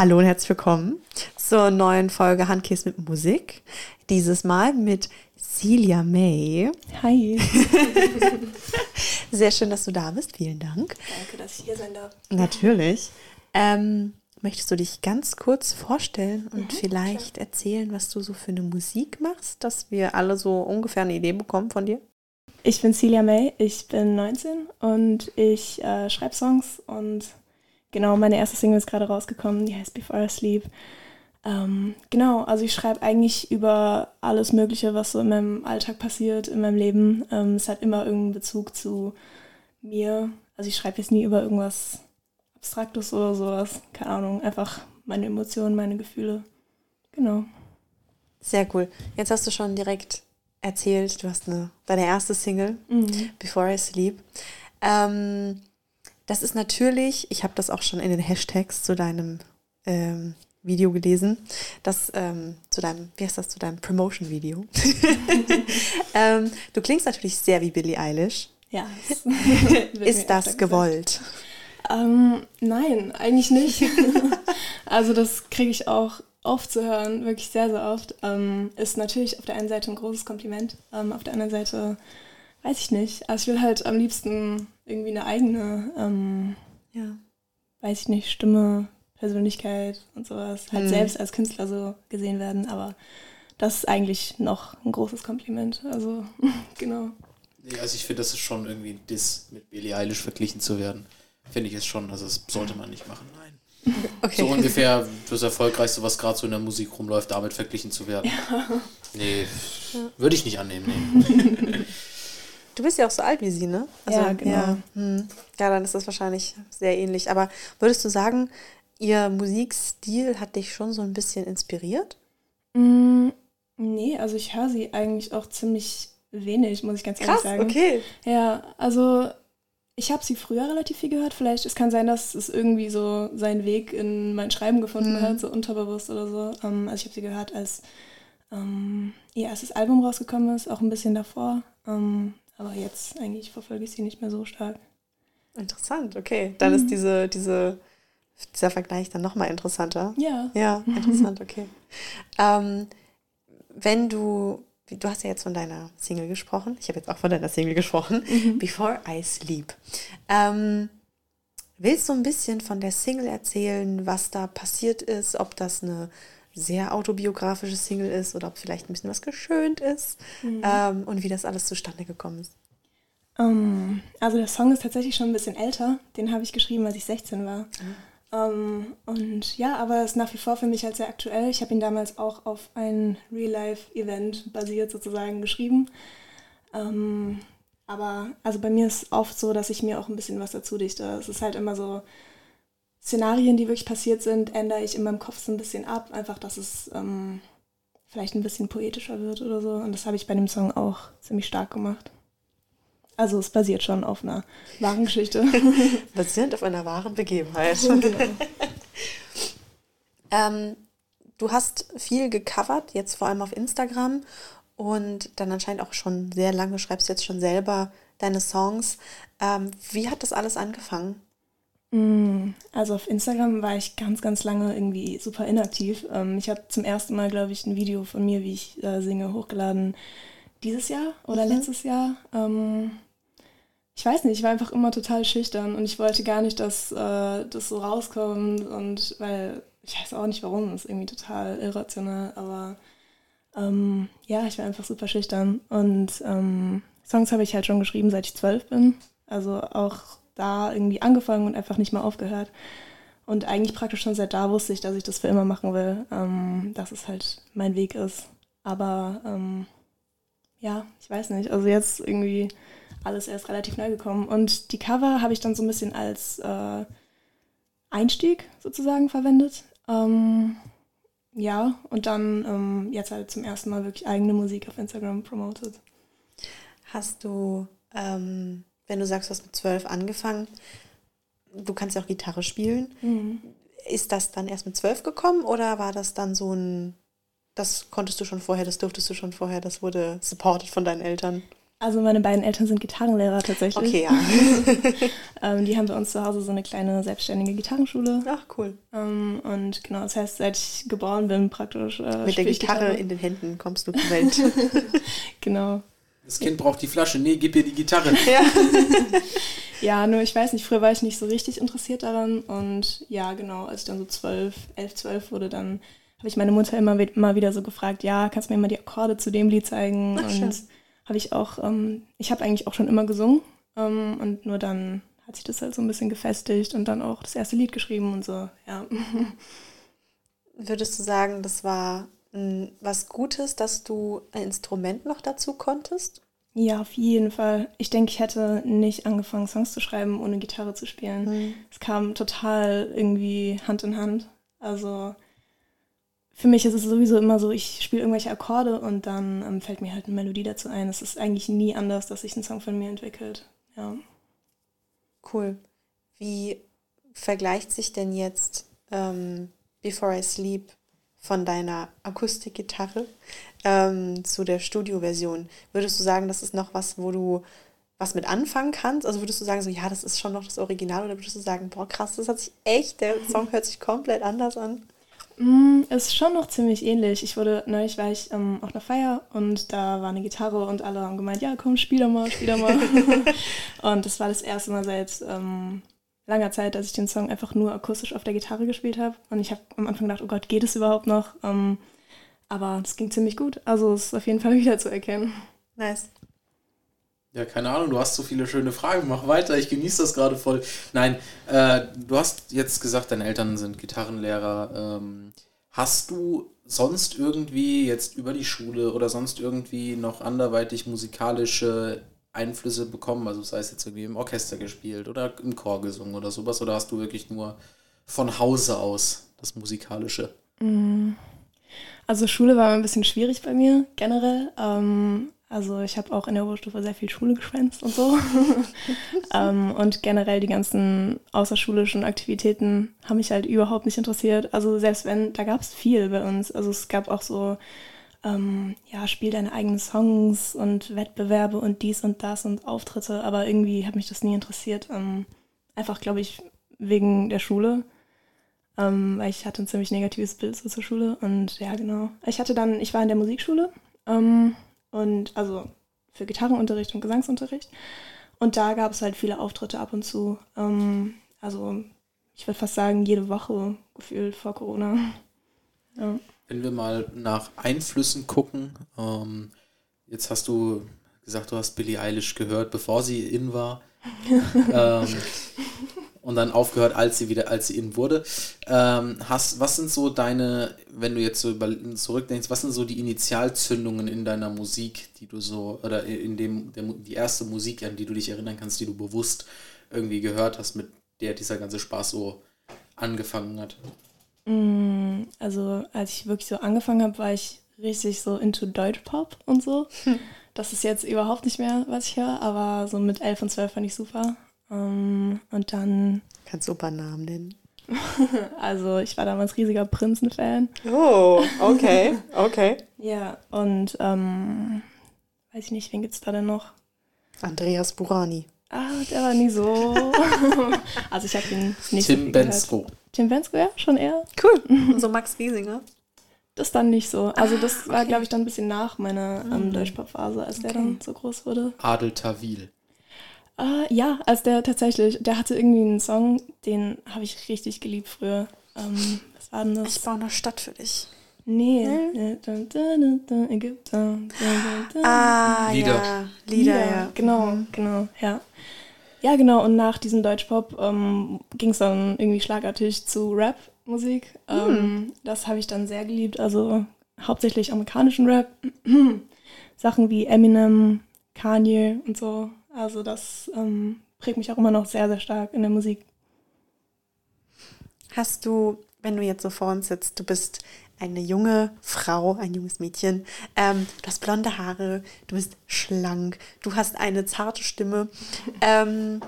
[0.00, 0.98] Hallo und herzlich willkommen
[1.36, 3.60] zur neuen Folge Handkäse mit Musik.
[4.08, 6.72] Dieses Mal mit Celia May.
[7.02, 7.38] Hi.
[9.30, 10.38] Sehr schön, dass du da bist.
[10.38, 10.94] Vielen Dank.
[11.18, 12.16] Danke, dass ich hier sein darf.
[12.30, 13.10] Natürlich.
[13.52, 17.46] Ähm, möchtest du dich ganz kurz vorstellen und mhm, vielleicht klar.
[17.46, 21.34] erzählen, was du so für eine Musik machst, dass wir alle so ungefähr eine Idee
[21.34, 22.00] bekommen von dir?
[22.62, 27.26] Ich bin Celia May, ich bin 19 und ich äh, schreibe Songs und
[27.90, 30.64] genau, meine erste Single ist gerade rausgekommen, die heißt Before I Sleep.
[31.44, 36.48] Ähm, genau, also ich schreibe eigentlich über alles Mögliche, was so in meinem Alltag passiert,
[36.48, 37.24] in meinem Leben.
[37.30, 39.14] Ähm, es hat immer irgendeinen Bezug zu
[39.80, 40.30] mir.
[40.56, 42.00] Also ich schreibe jetzt nie über irgendwas
[42.56, 43.80] Abstraktes oder sowas.
[43.92, 46.44] Keine Ahnung, einfach meine Emotionen, meine Gefühle.
[47.12, 47.44] Genau.
[48.40, 48.88] Sehr cool.
[49.16, 50.22] Jetzt hast du schon direkt
[50.62, 53.30] erzählt, du hast eine, deine erste Single, mhm.
[53.38, 54.20] Before I Sleep.
[54.82, 55.62] Ähm,
[56.30, 59.40] das ist natürlich, ich habe das auch schon in den Hashtags zu deinem
[59.84, 61.38] ähm, Video gelesen,
[61.82, 64.64] das ähm, zu deinem, wie heißt das, zu deinem Promotion-Video.
[66.14, 68.48] ähm, du klingst natürlich sehr wie Billie Eilish.
[68.70, 68.86] Ja.
[70.04, 71.20] ist das gewollt?
[71.90, 73.82] Ähm, nein, eigentlich nicht.
[74.86, 78.14] also das kriege ich auch oft zu hören, wirklich sehr, sehr oft.
[78.22, 81.96] Ähm, ist natürlich auf der einen Seite ein großes Kompliment, ähm, auf der anderen Seite
[82.62, 83.28] weiß ich nicht.
[83.28, 86.56] Also ich will halt am liebsten irgendwie eine eigene, ähm,
[86.92, 87.16] ja,
[87.80, 88.88] weiß ich nicht, Stimme
[89.18, 90.88] Persönlichkeit und sowas halt mhm.
[90.88, 92.66] selbst als Künstler so gesehen werden.
[92.66, 92.94] Aber
[93.58, 95.82] das ist eigentlich noch ein großes Kompliment.
[95.90, 96.24] Also,
[96.78, 97.10] genau.
[97.62, 101.06] Ja, also ich finde, das ist schon irgendwie das mit Billie Eilish verglichen zu werden.
[101.50, 102.10] Finde ich es schon.
[102.10, 103.26] Also das sollte man nicht machen.
[103.38, 103.50] Nein.
[104.22, 104.42] Okay.
[104.42, 108.30] So ungefähr das Erfolgreichste, was gerade so in der Musik rumläuft, damit verglichen zu werden.
[108.30, 108.68] Ja.
[109.14, 109.46] Nee,
[109.94, 110.10] ja.
[110.18, 111.24] würde ich nicht annehmen.
[111.26, 111.84] Nee.
[112.80, 113.86] Du bist ja auch so alt wie sie, ne?
[114.06, 114.50] Also, ja, genau.
[114.50, 115.28] Ja, hm.
[115.58, 117.30] ja, dann ist das wahrscheinlich sehr ähnlich.
[117.30, 118.48] Aber würdest du sagen,
[118.98, 122.16] Ihr Musikstil hat dich schon so ein bisschen inspiriert?
[122.72, 123.28] Mm,
[123.76, 127.62] nee, also ich höre sie eigentlich auch ziemlich wenig, muss ich ganz ehrlich sagen.
[127.62, 128.00] okay.
[128.24, 129.28] Ja, also
[129.94, 131.34] ich habe sie früher relativ viel gehört.
[131.34, 135.20] Vielleicht, es kann sein, dass es irgendwie so seinen Weg in mein Schreiben gefunden mhm.
[135.20, 136.52] hat, so unterbewusst oder so.
[136.66, 137.82] Ähm, also ich habe sie gehört, als
[138.50, 141.62] ähm, ihr erstes Album rausgekommen ist, auch ein bisschen davor.
[141.86, 144.78] Ähm, aber jetzt eigentlich verfolge ich sie nicht mehr so stark.
[145.56, 146.54] Interessant, okay.
[146.58, 146.76] Dann mhm.
[146.76, 147.80] ist diese, diese
[148.54, 150.14] dieser Vergleich dann nochmal interessanter.
[150.16, 150.50] Ja.
[150.54, 151.66] Ja, interessant, okay.
[152.38, 152.86] ähm,
[153.74, 157.30] wenn du, du hast ja jetzt von deiner Single gesprochen, ich habe jetzt auch von
[157.30, 158.58] deiner Single gesprochen, mhm.
[158.58, 159.74] Before I Sleep.
[160.28, 160.88] Ähm,
[161.78, 166.10] willst du ein bisschen von der Single erzählen, was da passiert ist, ob das eine
[166.60, 170.62] sehr autobiografische Single ist oder ob vielleicht ein bisschen was geschönt ist mhm.
[170.64, 172.52] ähm, und wie das alles zustande gekommen ist?
[173.38, 175.98] Um, ähm, also der Song ist tatsächlich schon ein bisschen älter.
[176.16, 177.60] Den habe ich geschrieben, als ich 16 war.
[177.60, 177.96] Mhm.
[178.32, 181.48] Ähm, und ja, aber es ist nach wie vor für mich halt sehr aktuell.
[181.50, 185.90] Ich habe ihn damals auch auf ein Real-Life-Event basiert sozusagen geschrieben.
[186.72, 187.40] Ähm,
[187.86, 190.52] aber also bei mir ist es oft so, dass ich mir auch ein bisschen was
[190.52, 191.04] dazu dichte.
[191.18, 192.02] Es ist halt immer so,
[193.02, 196.10] Szenarien, die wirklich passiert sind, ändere ich in meinem Kopf so ein bisschen ab.
[196.12, 197.40] Einfach, dass es ähm,
[198.08, 199.70] vielleicht ein bisschen poetischer wird oder so.
[199.70, 202.10] Und das habe ich bei dem Song auch ziemlich stark gemacht.
[203.16, 204.44] Also es basiert schon auf einer
[204.80, 205.44] wahren Geschichte.
[206.14, 207.78] Basierend auf einer wahren Begebenheit.
[208.00, 208.18] Genau.
[210.30, 210.76] ähm,
[211.38, 214.22] du hast viel gecovert, jetzt vor allem auf Instagram
[214.76, 218.96] und dann anscheinend auch schon sehr lange, schreibst jetzt schon selber deine Songs.
[219.38, 221.20] Ähm, wie hat das alles angefangen?
[221.92, 226.06] Mm, also auf Instagram war ich ganz, ganz lange irgendwie super inaktiv.
[226.12, 229.00] Ähm, ich habe zum ersten Mal, glaube ich, ein Video von mir, wie ich äh,
[229.00, 229.96] singe, hochgeladen
[230.62, 231.52] dieses Jahr oder mhm.
[231.52, 232.16] letztes Jahr.
[232.32, 232.92] Ähm,
[233.96, 236.92] ich weiß nicht, ich war einfach immer total schüchtern und ich wollte gar nicht, dass
[236.92, 241.58] äh, das so rauskommt und weil ich weiß auch nicht warum, das ist irgendwie total
[241.58, 242.76] irrational, aber
[243.56, 248.10] ähm, ja, ich war einfach super schüchtern und ähm, Songs habe ich halt schon geschrieben,
[248.10, 248.94] seit ich zwölf bin,
[249.26, 252.50] also auch da irgendwie angefangen und einfach nicht mehr aufgehört.
[253.26, 256.04] Und eigentlich praktisch schon seit da wusste ich, dass ich das für immer machen will,
[256.10, 258.28] ähm, dass es halt mein Weg ist.
[258.64, 259.66] Aber ähm,
[260.58, 261.50] ja, ich weiß nicht.
[261.50, 262.48] Also jetzt irgendwie
[263.04, 264.26] alles erst relativ neu gekommen.
[264.26, 266.84] Und die Cover habe ich dann so ein bisschen als äh,
[267.90, 269.64] Einstieg sozusagen verwendet.
[269.88, 270.56] Ähm,
[271.32, 275.74] ja, und dann ähm, jetzt halt zum ersten Mal wirklich eigene Musik auf Instagram promoted.
[276.92, 280.48] Hast du, ähm, wenn du sagst, du hast mit zwölf angefangen,
[281.54, 282.92] du kannst ja auch Gitarre spielen.
[283.00, 283.40] Mhm.
[283.88, 286.94] Ist das dann erst mit zwölf gekommen oder war das dann so ein,
[287.54, 291.02] das konntest du schon vorher, das durftest du schon vorher, das wurde supported von deinen
[291.02, 291.42] Eltern?
[291.78, 293.76] Also meine beiden Eltern sind Gitarrenlehrer tatsächlich.
[293.88, 294.12] Okay, ja.
[295.42, 298.22] ähm, die haben bei uns zu Hause so eine kleine selbstständige Gitarrenschule.
[298.26, 298.76] Ach, cool.
[298.92, 302.00] Ähm, und genau, das heißt, seit ich geboren bin, praktisch.
[302.00, 304.38] Äh, Mit der Gitarre, Gitarre in den Händen kommst du zur Welt.
[305.40, 305.82] genau.
[306.30, 307.18] Das Kind braucht die Flasche.
[307.18, 308.12] Nee, gib ihr die Gitarre.
[308.24, 308.40] Ja.
[309.80, 312.42] ja, nur ich weiß nicht, früher war ich nicht so richtig interessiert daran.
[312.42, 315.80] Und ja, genau, als ich dann so zwölf, elf, zwölf wurde, dann
[316.18, 318.78] habe ich meine Mutter immer, immer wieder so gefragt, ja, kannst du mir mal die
[318.78, 320.20] Akkorde zu dem Lied zeigen?
[320.20, 320.54] Ach, und
[321.04, 323.40] habe ich auch, ähm, ich habe eigentlich auch schon immer gesungen
[323.76, 327.24] ähm, und nur dann hat sich das halt so ein bisschen gefestigt und dann auch
[327.24, 328.86] das erste Lied geschrieben und so, ja.
[330.56, 336.22] Würdest du sagen, das war was Gutes, dass du ein Instrument noch dazu konntest?
[336.54, 337.68] Ja, auf jeden Fall.
[337.78, 341.24] Ich denke, ich hätte nicht angefangen, Songs zu schreiben, ohne Gitarre zu spielen.
[341.24, 341.54] Mhm.
[341.70, 344.28] Es kam total irgendwie Hand in Hand.
[344.58, 345.14] Also
[346.32, 349.80] für mich ist es sowieso immer so, ich spiele irgendwelche Akkorde und dann ähm, fällt
[349.80, 350.88] mir halt eine Melodie dazu ein.
[350.88, 353.48] Es ist eigentlich nie anders, dass sich ein Song von mir entwickelt.
[353.76, 353.96] Ja.
[355.32, 355.58] Cool.
[356.18, 356.62] Wie
[357.12, 360.72] vergleicht sich denn jetzt ähm, Before I Sleep
[361.20, 363.04] von deiner Akustikgitarre
[363.64, 365.48] ähm, zu der Studioversion?
[365.72, 367.42] Würdest du sagen, das ist noch was, wo du
[367.98, 369.06] was mit anfangen kannst?
[369.06, 371.40] Also würdest du sagen, so ja, das ist schon noch das Original oder würdest du
[371.40, 374.82] sagen, boah, krass, das hat sich echt, der Song hört sich komplett anders an?
[375.36, 377.22] Mm, ist schon noch ziemlich ähnlich.
[377.22, 380.82] Ich wurde, neulich war ich ähm, auf einer Feier und da war eine Gitarre und
[380.82, 382.78] alle haben gemeint, ja komm, spiel doch mal, spiel doch mal.
[383.82, 385.82] und das war das erste Mal seit ähm,
[386.30, 389.16] langer Zeit, dass ich den Song einfach nur akustisch auf der Gitarre gespielt habe.
[389.28, 391.34] Und ich habe am Anfang gedacht, oh Gott, geht es überhaupt noch?
[391.42, 391.76] Ähm,
[392.48, 393.60] aber es ging ziemlich gut.
[393.66, 395.32] Also es ist auf jeden Fall wieder zu erkennen.
[395.76, 396.08] Nice.
[397.32, 399.08] Ja, keine Ahnung, du hast so viele schöne Fragen.
[399.08, 400.62] Mach weiter, ich genieße das gerade voll.
[400.92, 401.16] Nein,
[401.46, 404.98] äh, du hast jetzt gesagt, deine Eltern sind Gitarrenlehrer.
[405.00, 405.32] Ähm,
[405.70, 412.86] hast du sonst irgendwie jetzt über die Schule oder sonst irgendwie noch anderweitig musikalische Einflüsse
[412.86, 413.26] bekommen?
[413.26, 416.60] Also sei es jetzt irgendwie im Orchester gespielt oder im Chor gesungen oder sowas?
[416.62, 417.56] Oder hast du wirklich nur
[418.06, 420.34] von Hause aus das Musikalische?
[420.60, 421.12] Mm.
[422.06, 424.50] Also Schule war ein bisschen schwierig bei mir generell.
[424.58, 428.18] Ähm, also ich habe auch in der Oberstufe sehr viel Schule geschwänzt und so.
[429.34, 434.54] ähm, und generell die ganzen außerschulischen Aktivitäten haben mich halt überhaupt nicht interessiert.
[434.54, 436.52] Also selbst wenn, da gab es viel bei uns.
[436.52, 437.58] Also es gab auch so,
[438.22, 443.24] ähm, ja, spiel deine eigenen Songs und Wettbewerbe und dies und das und Auftritte.
[443.24, 444.88] Aber irgendwie hat mich das nie interessiert.
[444.90, 445.26] Ähm,
[445.74, 446.42] einfach, glaube ich,
[446.78, 447.84] wegen der Schule.
[448.76, 451.16] Ähm, weil ich hatte ein ziemlich negatives Bild so zur Schule.
[451.20, 452.10] Und ja, genau.
[452.26, 453.72] Ich hatte dann, ich war in der Musikschule.
[454.06, 454.54] Ähm,
[454.90, 455.68] und also
[456.12, 457.70] für Gitarrenunterricht und Gesangsunterricht.
[458.38, 460.38] Und da gab es halt viele Auftritte ab und zu.
[460.56, 461.84] Ähm, also
[462.34, 464.98] ich würde fast sagen, jede Woche gefühlt vor Corona.
[465.96, 466.18] Ja.
[466.50, 469.52] Wenn wir mal nach Einflüssen gucken, ähm,
[470.08, 470.84] jetzt hast du
[471.24, 473.82] gesagt, du hast Billie Eilish gehört, bevor sie in war.
[474.72, 475.06] ähm,
[476.22, 478.24] und dann aufgehört, als sie wieder, als sie in wurde.
[478.66, 482.84] Ähm, hast, was sind so deine, wenn du jetzt so über, zurückdenkst, was sind so
[482.84, 487.84] die Initialzündungen in deiner Musik, die du so, oder in dem, der, die erste Musik,
[487.84, 489.44] an die du dich erinnern kannst, die du bewusst
[489.88, 490.88] irgendwie gehört hast, mit
[491.20, 492.42] der dieser ganze Spaß so
[492.96, 493.76] angefangen hat?
[494.50, 499.62] Mm, also, als ich wirklich so angefangen habe, war ich richtig so into Deutschpop und
[499.62, 499.86] so.
[500.04, 500.18] Hm.
[500.54, 503.72] Das ist jetzt überhaupt nicht mehr, was ich höre, aber so mit 11 und 12
[503.72, 504.34] fand ich super.
[504.70, 506.22] Ähm, und dann.
[506.46, 507.54] Kannst du Namen nennen?
[508.60, 510.68] also, ich war damals riesiger Prinzen-Fan.
[510.90, 512.78] Oh, okay, okay.
[512.98, 514.82] ja, und ähm,
[515.52, 516.72] weiß ich nicht, wen gibt es da denn noch?
[517.40, 518.46] Andreas Burani.
[518.68, 519.94] Ah, der war nie so.
[521.10, 522.86] also, ich habe ihn nicht Tim so Bensko.
[523.12, 524.24] Tim Bensko, ja, schon eher.
[524.42, 524.62] Cool.
[524.68, 525.80] Und so Max Giesinger.
[526.54, 527.28] Das dann nicht so.
[527.36, 527.92] Also das ah, okay.
[527.92, 529.72] war, glaube ich, dann ein bisschen nach meiner ähm, hm.
[529.72, 530.68] Deutschpop-Phase, als okay.
[530.68, 531.72] der dann so groß wurde.
[531.78, 532.70] Adel Tawil.
[533.60, 538.08] Uh, ja, als der tatsächlich, der hatte irgendwie einen Song, den habe ich richtig geliebt
[538.08, 538.48] früher.
[538.74, 539.96] Ähm, was war denn das?
[539.96, 541.08] Ich baue eine Stadt für dich.
[541.44, 541.86] Nee.
[543.48, 544.30] Ägypten.
[545.02, 545.94] Ah, Lieder.
[545.94, 546.28] Ja.
[546.46, 547.10] Lieder, ja.
[547.14, 547.66] Genau, mhm.
[547.72, 548.40] genau, ja.
[549.22, 554.38] Ja, genau, und nach diesem Deutschpop ähm, ging es dann irgendwie schlagartig zu Rap-Musik.
[554.48, 556.86] Ähm, das habe ich dann sehr geliebt, also
[557.20, 558.48] hauptsächlich amerikanischen Rap.
[559.76, 561.00] Sachen wie Eminem,
[561.34, 562.50] Kanye und so.
[562.74, 566.04] Also das ähm, prägt mich auch immer noch sehr, sehr stark in der Musik.
[568.16, 570.64] Hast du, wenn du jetzt so vor uns sitzt, du bist
[571.00, 573.26] eine junge Frau, ein junges Mädchen,
[573.56, 578.08] ähm, du hast blonde Haare, du bist schlank, du hast eine zarte Stimme.
[578.60, 579.20] Ähm,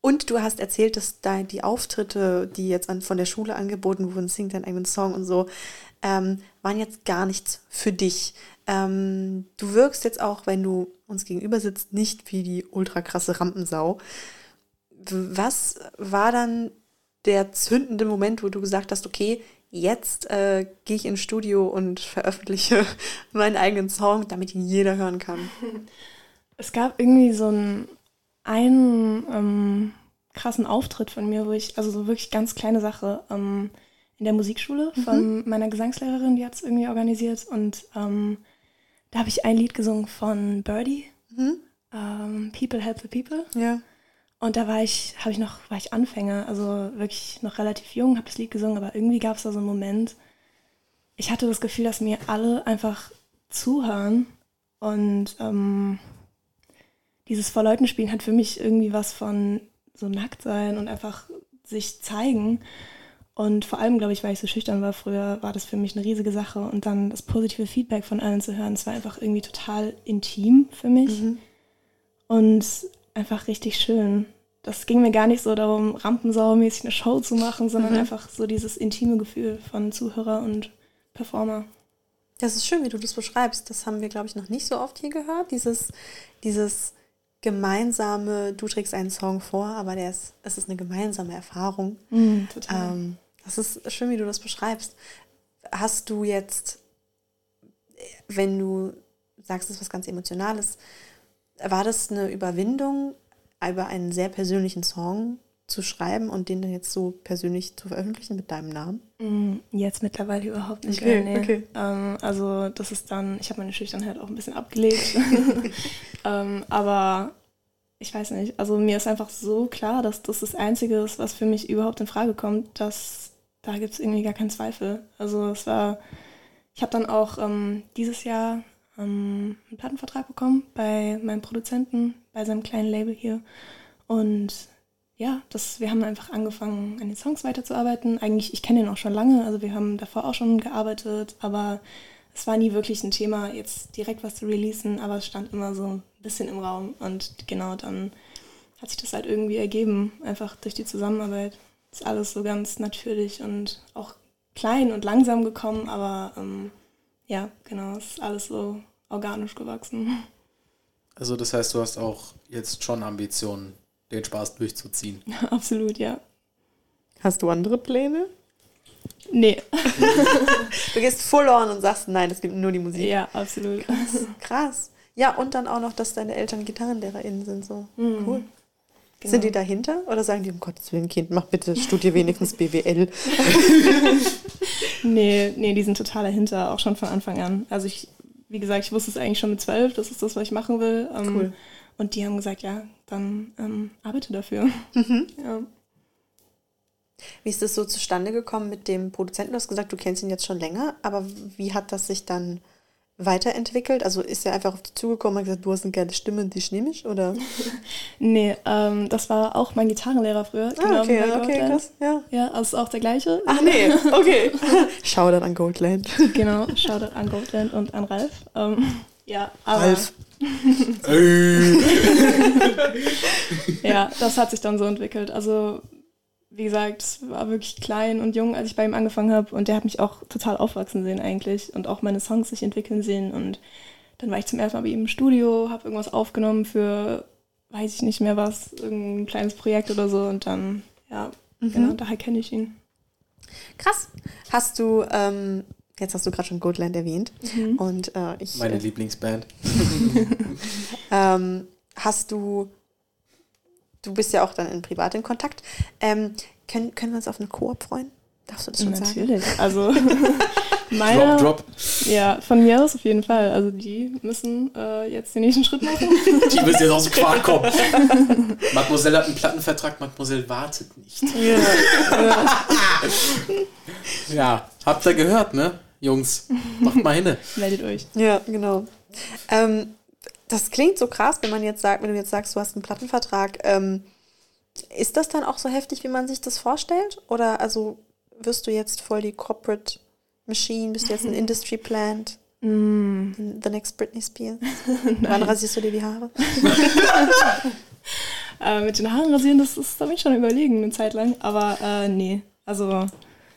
[0.00, 4.14] Und du hast erzählt, dass da die Auftritte, die jetzt an, von der Schule angeboten
[4.14, 5.48] wurden, Sing deinen eigenen Song und so,
[6.02, 8.34] ähm, waren jetzt gar nichts für dich.
[8.66, 13.40] Ähm, du wirkst jetzt auch, wenn du uns gegenüber sitzt, nicht wie die ultra krasse
[13.40, 13.96] Rampensau.
[14.90, 16.70] Was war dann
[17.24, 19.40] der zündende Moment, wo du gesagt hast, okay,
[19.74, 22.86] jetzt äh, gehe ich ins Studio und veröffentliche
[23.32, 25.50] meinen eigenen Song, damit ihn jeder hören kann?
[26.56, 27.88] Es gab irgendwie so einen,
[28.44, 29.92] einen ähm,
[30.34, 33.70] krassen Auftritt von mir, wo ich, also so wirklich ganz kleine Sache, ähm,
[34.18, 35.42] in der Musikschule von mhm.
[35.46, 38.38] meiner Gesangslehrerin, die hat es irgendwie organisiert und ähm,
[39.10, 41.56] da habe ich ein Lied gesungen von Birdie, mhm.
[41.92, 43.44] ähm, People Help the People.
[43.56, 43.80] Ja.
[44.44, 48.18] Und da war ich, habe ich noch, war ich Anfänger, also wirklich noch relativ jung,
[48.18, 50.16] habe das Lied gesungen, aber irgendwie gab es da so einen Moment.
[51.16, 53.10] Ich hatte das Gefühl, dass mir alle einfach
[53.48, 54.26] zuhören
[54.80, 55.98] und ähm,
[57.26, 59.62] dieses vor Leuten spielen hat für mich irgendwie was von
[59.94, 61.24] so nackt sein und einfach
[61.62, 62.60] sich zeigen.
[63.32, 65.96] Und vor allem, glaube ich, weil ich so schüchtern war früher, war das für mich
[65.96, 66.60] eine riesige Sache.
[66.60, 70.68] Und dann das positive Feedback von allen zu hören, es war einfach irgendwie total intim
[70.70, 71.22] für mich.
[71.22, 71.38] Mhm.
[72.26, 72.66] Und
[73.14, 74.26] einfach richtig schön.
[74.62, 77.98] Das ging mir gar nicht so darum, rampensauermäßig eine Show zu machen, sondern mhm.
[78.00, 80.70] einfach so dieses intime Gefühl von Zuhörer und
[81.12, 81.64] Performer.
[82.38, 83.70] Das ist schön, wie du das beschreibst.
[83.70, 85.50] Das haben wir, glaube ich, noch nicht so oft hier gehört.
[85.50, 85.88] Dieses,
[86.42, 86.94] dieses
[87.42, 91.98] gemeinsame, du trägst einen Song vor, aber der ist, es ist eine gemeinsame Erfahrung.
[92.10, 92.92] Mhm, total.
[92.92, 94.96] Ähm, das ist schön, wie du das beschreibst.
[95.70, 96.78] Hast du jetzt,
[98.28, 98.94] wenn du
[99.42, 100.78] sagst, es ist was ganz Emotionales,
[101.62, 103.14] war das eine Überwindung,
[103.66, 108.36] über einen sehr persönlichen Song zu schreiben und den dann jetzt so persönlich zu veröffentlichen
[108.36, 109.00] mit deinem Namen?
[109.18, 111.34] Mm, jetzt mittlerweile überhaupt nicht okay, mehr.
[111.34, 111.42] Nee.
[111.42, 111.66] Okay.
[111.74, 115.16] Ähm, also das ist dann, ich habe meine Schüchternheit auch ein bisschen abgelegt.
[116.24, 117.32] ähm, aber
[117.98, 121.32] ich weiß nicht, also mir ist einfach so klar, dass das das Einzige ist, was
[121.32, 123.30] für mich überhaupt in Frage kommt, dass
[123.62, 125.02] da gibt es irgendwie gar keinen Zweifel.
[125.16, 125.98] Also es war,
[126.74, 128.62] ich habe dann auch ähm, dieses Jahr
[128.98, 133.40] ähm, einen Plattenvertrag bekommen bei meinem Produzenten, bei seinem kleinen Label hier.
[134.06, 134.68] Und
[135.16, 138.18] ja, das, wir haben einfach angefangen, an den Songs weiterzuarbeiten.
[138.18, 141.80] Eigentlich, ich kenne ihn auch schon lange, also wir haben davor auch schon gearbeitet, aber
[142.34, 145.74] es war nie wirklich ein Thema, jetzt direkt was zu releasen, aber es stand immer
[145.74, 146.94] so ein bisschen im Raum.
[146.98, 148.12] Und genau dann
[148.82, 151.56] hat sich das halt irgendwie ergeben, einfach durch die Zusammenarbeit.
[151.92, 154.16] Ist alles so ganz natürlich und auch
[154.56, 156.72] klein und langsam gekommen, aber ähm,
[157.26, 160.24] ja, genau, es ist alles so organisch gewachsen.
[161.14, 163.74] Also das heißt, du hast auch jetzt schon Ambitionen,
[164.10, 165.22] den Spaß durchzuziehen.
[165.50, 166.20] Absolut, ja.
[167.20, 168.26] Hast du andere Pläne?
[169.32, 169.62] Nee.
[170.94, 173.08] du gehst full on und sagst, nein, es gibt nur die Musik.
[173.08, 173.84] Ja, absolut.
[173.86, 174.26] Krass.
[174.40, 174.90] Krass.
[175.14, 177.64] Ja, und dann auch noch, dass deine Eltern GitarrenlehrerInnen sind.
[177.64, 177.86] So.
[177.96, 178.28] Mhm.
[178.28, 178.44] Cool.
[179.20, 179.30] Genau.
[179.30, 183.08] Sind die dahinter oder sagen die, um Gottes Willen, Kind, mach bitte, studier wenigstens BWL?
[185.04, 187.66] nee, nee, die sind total dahinter, auch schon von Anfang an.
[187.70, 188.08] Also ich,
[188.48, 190.80] wie gesagt, ich wusste es eigentlich schon mit zwölf, das ist das, was ich machen
[190.80, 191.08] will.
[191.14, 191.52] Ähm, cool.
[191.96, 194.64] Und die haben gesagt, ja, dann ähm, arbeite dafür.
[194.94, 195.26] Mhm.
[195.42, 195.60] Ja.
[197.44, 199.52] Wie ist das so zustande gekommen mit dem Produzenten?
[199.52, 201.24] Du hast gesagt, du kennst ihn jetzt schon länger, aber
[201.56, 202.60] wie hat das sich dann
[203.16, 204.02] weiterentwickelt?
[204.02, 206.62] Also ist er einfach auf dich zugekommen und gesagt, du hast eine geile Stimme, die
[206.70, 207.34] nehme ich, oder?
[208.18, 210.72] nee, ähm, das war auch mein Gitarrenlehrer früher.
[210.78, 212.22] Ah, genau, okay, okay, krass, ja.
[212.30, 213.42] Ja, also ist auch der gleiche.
[213.46, 214.52] Ach nee, okay.
[215.04, 216.08] Shoutout an Goldland.
[216.34, 218.32] genau, Shoutout an Goldland und an Ralf.
[218.54, 219.82] Ähm, ja, aber...
[219.82, 220.12] Ralf.
[223.82, 225.30] ja, das hat sich dann so entwickelt.
[225.30, 225.80] Also
[226.56, 229.54] wie gesagt, es war wirklich klein und jung, als ich bei ihm angefangen habe.
[229.54, 233.02] Und der hat mich auch total aufwachsen sehen eigentlich und auch meine Songs sich entwickeln
[233.02, 233.32] sehen.
[233.32, 233.58] Und
[234.18, 237.24] dann war ich zum ersten Mal bei ihm im Studio, habe irgendwas aufgenommen für,
[237.70, 240.22] weiß ich nicht mehr was, irgendein kleines Projekt oder so.
[240.26, 241.72] Und dann, ja, mhm.
[241.72, 242.76] genau, daher kenne ich ihn.
[243.76, 244.08] Krass.
[244.50, 245.64] Hast du, ähm,
[245.98, 247.32] jetzt hast du gerade schon Goldland erwähnt.
[247.56, 247.76] Mhm.
[247.78, 248.56] Und äh, ich.
[248.58, 249.44] Meine äh, Lieblingsband.
[251.10, 252.70] ähm, hast du
[254.04, 255.62] du bist ja auch dann in privat in Kontakt.
[256.00, 256.34] Ähm,
[256.68, 258.10] können, können wir uns auf eine Koop freuen?
[258.46, 259.42] Darfst du das schon Natürlich.
[259.42, 259.60] sagen?
[259.60, 259.94] Also
[260.90, 261.64] meine, drop, drop.
[262.04, 263.50] Ja, von mir aus auf jeden Fall.
[263.50, 266.08] Also die müssen äh, jetzt den nächsten Schritt machen.
[266.52, 268.58] Die müssen jetzt aus dem Quark kommen.
[268.74, 271.22] Mademoiselle hat einen Plattenvertrag, Mademoiselle wartet nicht.
[271.22, 271.58] Ja,
[272.22, 272.58] ja.
[274.34, 275.78] ja habt ihr gehört, ne?
[276.00, 276.48] Jungs,
[276.80, 277.36] macht mal hin.
[277.56, 278.06] Meldet euch.
[278.14, 278.84] Ja, genau.
[279.48, 279.94] Ähm,
[280.48, 282.82] das klingt so krass, wenn man jetzt sagt, wenn du jetzt sagst, du hast einen
[282.82, 283.58] Plattenvertrag.
[283.64, 284.04] Ähm,
[284.96, 287.22] ist das dann auch so heftig, wie man sich das vorstellt?
[287.28, 287.98] Oder also
[288.40, 289.98] wirst du jetzt voll die Corporate
[290.46, 290.92] Machine?
[290.92, 292.38] Bist du jetzt ein Industry Plant?
[292.60, 293.32] Mm.
[293.62, 294.58] The next Britney Spears?
[295.20, 296.30] Wann rasierst du dir die Haare?
[298.60, 301.36] äh, mit den Haaren rasieren, das ist, da bin ich schon überlegen, eine Zeit lang.
[301.40, 303.06] Aber äh, nee, also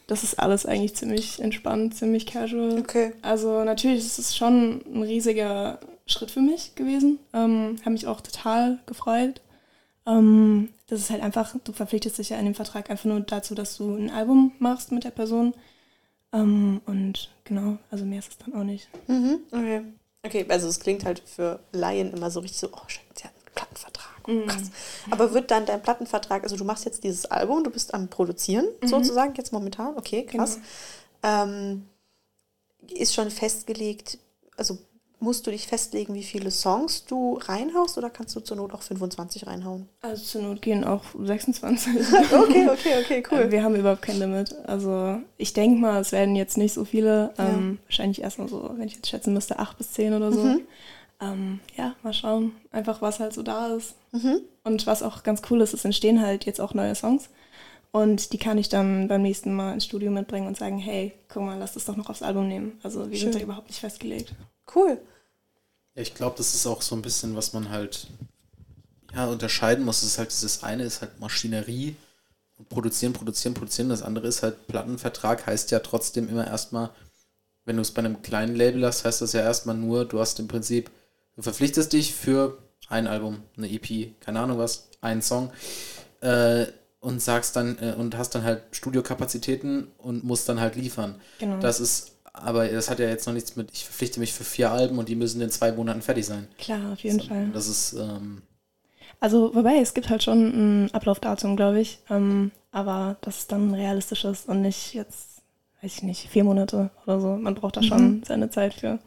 [0.08, 2.80] das ist alles eigentlich ziemlich entspannt, ziemlich casual.
[2.80, 3.14] Okay.
[3.22, 7.20] Also natürlich ist es schon ein riesiger Schritt für mich gewesen.
[7.34, 9.42] Ähm, habe mich auch total gefreut.
[10.06, 13.56] Ähm, das ist halt einfach, du verpflichtest dich ja in dem Vertrag einfach nur dazu,
[13.56, 15.54] dass du ein Album machst mit der Person.
[16.34, 18.88] Ähm, und genau, also mehr ist es dann auch nicht.
[19.08, 19.40] Mhm.
[19.52, 19.82] Okay.
[20.24, 23.32] Okay, also es klingt halt für Laien immer so richtig so, oh shit, sie hat
[23.36, 24.08] einen Plattenvertrag.
[24.28, 24.48] Oh, Mhm.
[24.48, 24.72] krass.
[25.10, 28.66] Aber wird dann dein Plattenvertrag, also du machst jetzt dieses Album, du bist am Produzieren
[28.82, 28.88] Mhm.
[28.88, 30.60] sozusagen, jetzt momentan, okay, krass.
[31.22, 31.44] Genau.
[31.44, 31.86] Ähm,
[32.90, 34.18] ist schon festgelegt,
[34.58, 34.78] also
[35.20, 38.82] musst du dich festlegen, wie viele Songs du reinhaust oder kannst du zur Not auch
[38.84, 39.90] 25 reinhauen?
[40.02, 41.94] Also zur Not gehen auch 26.
[42.32, 44.56] Okay, okay, okay, Äh, Wir haben überhaupt kein Limit.
[44.66, 47.34] Also ich denke mal, es werden jetzt nicht so viele.
[47.38, 50.44] Ähm, wahrscheinlich erstmal so, wenn ich jetzt schätzen müsste, acht bis zehn oder so.
[50.44, 50.62] Mhm.
[51.20, 52.52] Ähm, ja, mal schauen.
[52.72, 53.96] Einfach, was halt so da ist.
[54.12, 54.42] Mhm.
[54.64, 57.30] Und was auch ganz cool ist, es entstehen halt jetzt auch neue Songs.
[57.92, 61.42] Und die kann ich dann beim nächsten Mal ins Studio mitbringen und sagen, hey, guck
[61.44, 62.80] mal, lass das doch noch aufs Album nehmen.
[62.84, 63.32] Also wir Schön.
[63.32, 64.34] sind da überhaupt nicht festgelegt.
[64.74, 65.00] Cool.
[65.96, 68.08] Ja, ich glaube, das ist auch so ein bisschen, was man halt
[69.14, 70.02] ja, unterscheiden muss.
[70.02, 71.96] Das ist halt dieses eine ist halt Maschinerie
[72.58, 73.90] und produzieren, produzieren, produzieren.
[73.90, 76.92] Das andere ist halt Plattenvertrag, heißt ja trotzdem immer erstmal,
[77.66, 80.40] wenn du es bei einem kleinen Label hast, heißt das ja erstmal nur, du hast
[80.40, 80.90] im Prinzip,
[81.36, 82.58] du verpflichtest dich für
[82.90, 85.52] ein Album, eine EP, keine Ahnung was, einen Song
[86.22, 86.68] äh,
[87.00, 91.20] und sagst dann äh, und hast dann halt Studiokapazitäten und musst dann halt liefern.
[91.40, 91.60] Genau.
[91.60, 94.72] Das ist, aber das hat ja jetzt noch nichts mit, ich verpflichte mich für vier
[94.72, 96.48] Alben und die müssen in zwei Monaten fertig sein.
[96.58, 97.50] Klar, auf jeden So, Fall.
[97.54, 98.42] Das ist, ähm,
[99.20, 102.00] Also, wobei, es gibt halt schon ein Ablaufdatum, glaube ich.
[102.10, 105.42] Ähm, aber das ist dann realistisches und nicht jetzt,
[105.82, 107.36] weiß ich nicht, vier Monate oder so.
[107.36, 109.00] Man braucht da schon seine Zeit für.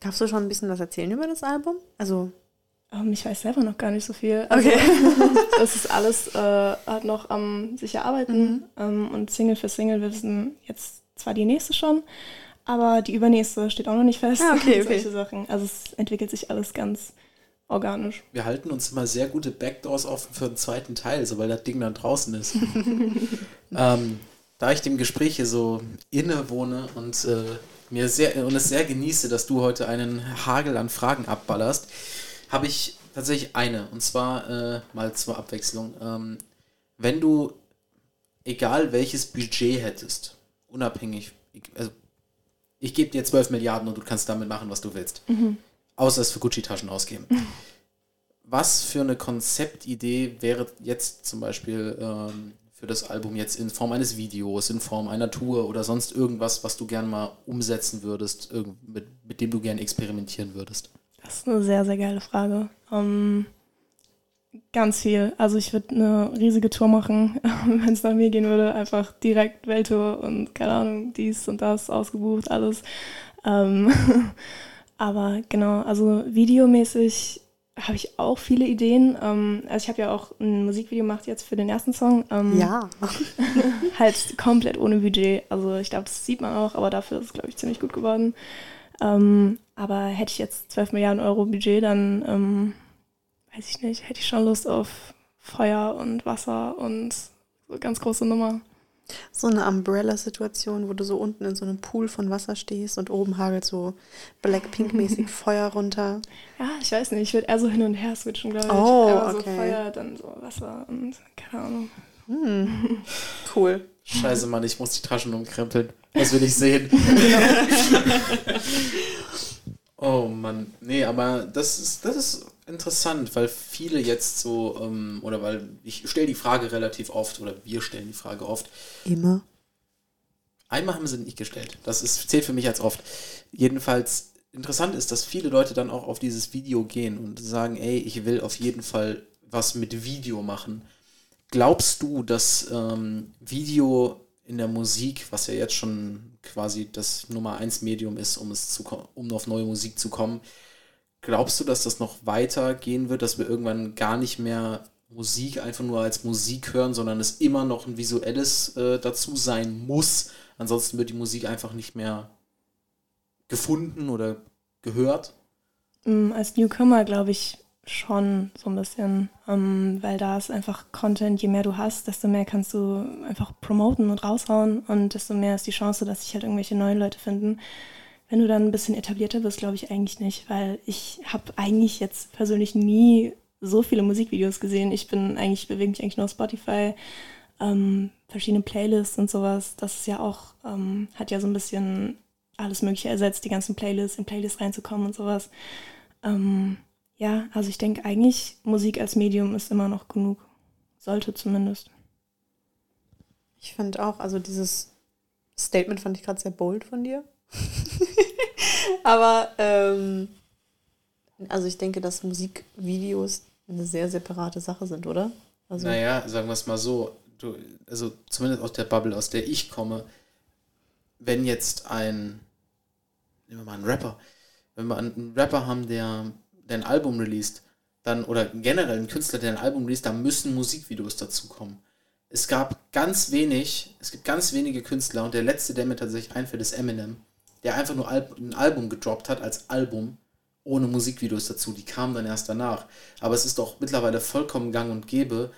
[0.00, 1.76] Darfst du schon ein bisschen was erzählen über das Album?
[1.98, 2.30] Also,
[2.92, 4.46] Ähm, ich weiß selber noch gar nicht so viel.
[4.48, 4.78] Also, Okay.
[5.58, 8.64] das ist alles äh, halt noch am sich erarbeiten.
[8.76, 12.02] Ähm, und Single für Single, wir wissen jetzt zwar die nächste schon,
[12.64, 14.42] aber die übernächste steht auch noch nicht fest.
[14.42, 14.94] Ah, okay, okay.
[14.94, 15.48] Solche Sachen.
[15.48, 17.12] Also es entwickelt sich alles ganz
[17.68, 18.22] organisch.
[18.32, 21.80] wir halten uns immer sehr gute Backdoors offen für den zweiten Teil, sobald das Ding
[21.80, 22.56] dann draußen ist.
[23.76, 24.20] ähm,
[24.58, 27.44] da ich dem Gespräch hier so innewohne und äh,
[27.90, 31.88] mir sehr und es sehr genieße, dass du heute einen Hagel an Fragen abballerst,
[32.50, 33.88] habe ich tatsächlich eine.
[33.88, 35.94] Und zwar äh, mal zur Abwechslung.
[36.00, 36.38] Ähm,
[36.98, 37.52] wenn du,
[38.44, 40.35] egal welches Budget hättest,
[40.76, 41.32] unabhängig,
[41.74, 41.90] also
[42.78, 45.22] ich gebe dir 12 Milliarden und du kannst damit machen, was du willst.
[45.96, 47.24] Außer es für Gucci-Taschen ausgeben.
[48.44, 53.92] Was für eine Konzeptidee wäre jetzt zum Beispiel ähm, für das Album jetzt in Form
[53.92, 58.52] eines Videos, in Form einer Tour oder sonst irgendwas, was du gern mal umsetzen würdest,
[58.86, 60.90] mit, mit dem du gern experimentieren würdest?
[61.24, 62.68] Das ist eine sehr, sehr geile Frage.
[62.92, 63.46] Ähm,
[64.72, 65.32] ganz viel.
[65.38, 68.74] Also ich würde eine riesige Tour machen, wenn es nach mir gehen würde.
[68.74, 72.82] Einfach direkt Welttour und keine Ahnung, dies und das ausgebucht, alles.
[73.44, 73.92] Ähm,
[74.98, 77.42] aber genau, also videomäßig
[77.78, 79.18] habe ich auch viele Ideen.
[79.22, 82.24] Ähm, also ich habe ja auch ein Musikvideo gemacht jetzt für den ersten Song.
[82.30, 82.88] Ähm, ja.
[83.98, 85.44] halt komplett ohne Budget.
[85.50, 87.92] Also ich glaube, das sieht man auch, aber dafür ist es, glaube ich, ziemlich gut
[87.92, 88.34] geworden.
[89.00, 92.74] Ähm, aber hätte ich jetzt 12 Milliarden Euro Budget, dann
[93.56, 94.88] weiß ich nicht, hätte ich schon Lust auf
[95.38, 97.14] Feuer und Wasser und
[97.68, 98.60] so ganz große Nummer.
[99.30, 103.08] So eine Umbrella-Situation, wo du so unten in so einem Pool von Wasser stehst und
[103.08, 103.94] oben hagelt so
[104.42, 106.20] Blackpink-mäßig Feuer runter.
[106.58, 108.72] Ja, ich weiß nicht, ich würde eher so hin und her switchen, glaube ich.
[108.72, 109.56] Oh, Einmal so okay.
[109.56, 111.90] Feuer, dann so Wasser und keine Ahnung.
[112.26, 112.98] Hm.
[113.54, 113.88] Cool.
[114.02, 115.88] Scheiße, Mann, ich muss die Taschen umkrempeln.
[116.12, 116.90] Das will ich sehen.
[119.96, 120.74] oh Mann.
[120.80, 126.08] Nee, aber das ist, das ist interessant, weil viele jetzt so, ähm, oder weil ich
[126.08, 128.68] stelle die Frage relativ oft, oder wir stellen die Frage oft.
[129.04, 129.42] Immer.
[130.68, 131.78] Einmal haben sie nicht gestellt.
[131.84, 133.00] Das ist, zählt für mich als oft.
[133.52, 137.98] Jedenfalls interessant ist, dass viele Leute dann auch auf dieses Video gehen und sagen, ey,
[137.98, 140.82] ich will auf jeden Fall was mit Video machen.
[141.50, 147.58] Glaubst du, dass ähm, Video in der Musik, was ja jetzt schon quasi das Nummer
[147.58, 150.40] eins Medium ist, um es zu um auf neue Musik zu kommen,
[151.26, 155.84] glaubst du, dass das noch weitergehen wird, dass wir irgendwann gar nicht mehr Musik einfach
[155.84, 160.30] nur als Musik hören, sondern es immer noch ein visuelles äh, dazu sein muss?
[160.56, 162.30] Ansonsten wird die Musik einfach nicht mehr
[163.48, 164.36] gefunden oder
[164.82, 165.34] gehört.
[166.04, 171.42] Mm, Als Newcomer glaube ich schon so ein bisschen, ähm, weil da ist einfach Content,
[171.42, 175.56] je mehr du hast, desto mehr kannst du einfach promoten und raushauen und desto mehr
[175.56, 177.58] ist die Chance, dass sich halt irgendwelche neuen Leute finden.
[178.28, 182.00] Wenn du dann ein bisschen etablierter bist, glaube ich eigentlich nicht, weil ich habe eigentlich
[182.00, 184.92] jetzt persönlich nie so viele Musikvideos gesehen.
[184.92, 186.94] Ich bin eigentlich, bewege mich eigentlich nur auf Spotify,
[187.60, 189.76] ähm, verschiedene Playlists und sowas.
[189.76, 192.18] Das ist ja auch, ähm, hat ja so ein bisschen
[192.56, 195.50] alles Mögliche ersetzt, die ganzen Playlists, in Playlists reinzukommen und sowas.
[196.22, 196.78] Ähm,
[197.16, 200.38] ja, also ich denke eigentlich, Musik als Medium ist immer noch genug.
[200.98, 201.90] Sollte zumindest.
[203.58, 204.92] Ich finde auch, also dieses
[205.58, 207.24] Statement fand ich gerade sehr bold von dir.
[209.04, 210.28] Aber ähm,
[211.48, 215.30] also ich denke, dass Musikvideos eine sehr separate Sache sind, oder?
[215.68, 217.56] Also naja, sagen wir es mal so, du,
[217.88, 220.04] also zumindest aus der Bubble, aus der ich komme,
[221.18, 222.40] wenn jetzt ein,
[223.48, 224.18] nehmen wir mal einen Rapper,
[224.74, 226.32] wenn wir einen Rapper haben, der,
[226.68, 227.62] der ein Album released,
[228.02, 231.82] dann, oder generell einen Künstler, der ein Album released, da müssen Musikvideos dazu kommen.
[232.28, 236.36] Es gab ganz wenig, es gibt ganz wenige Künstler und der letzte, der mir tatsächlich
[236.36, 237.16] einfällt, ist Eminem,
[237.66, 240.18] der einfach nur ein Album gedroppt hat als Album
[240.62, 241.72] ohne Musikvideos dazu.
[241.72, 242.86] Die kamen dann erst danach.
[243.18, 245.50] Aber es ist doch mittlerweile vollkommen gang und gäbe,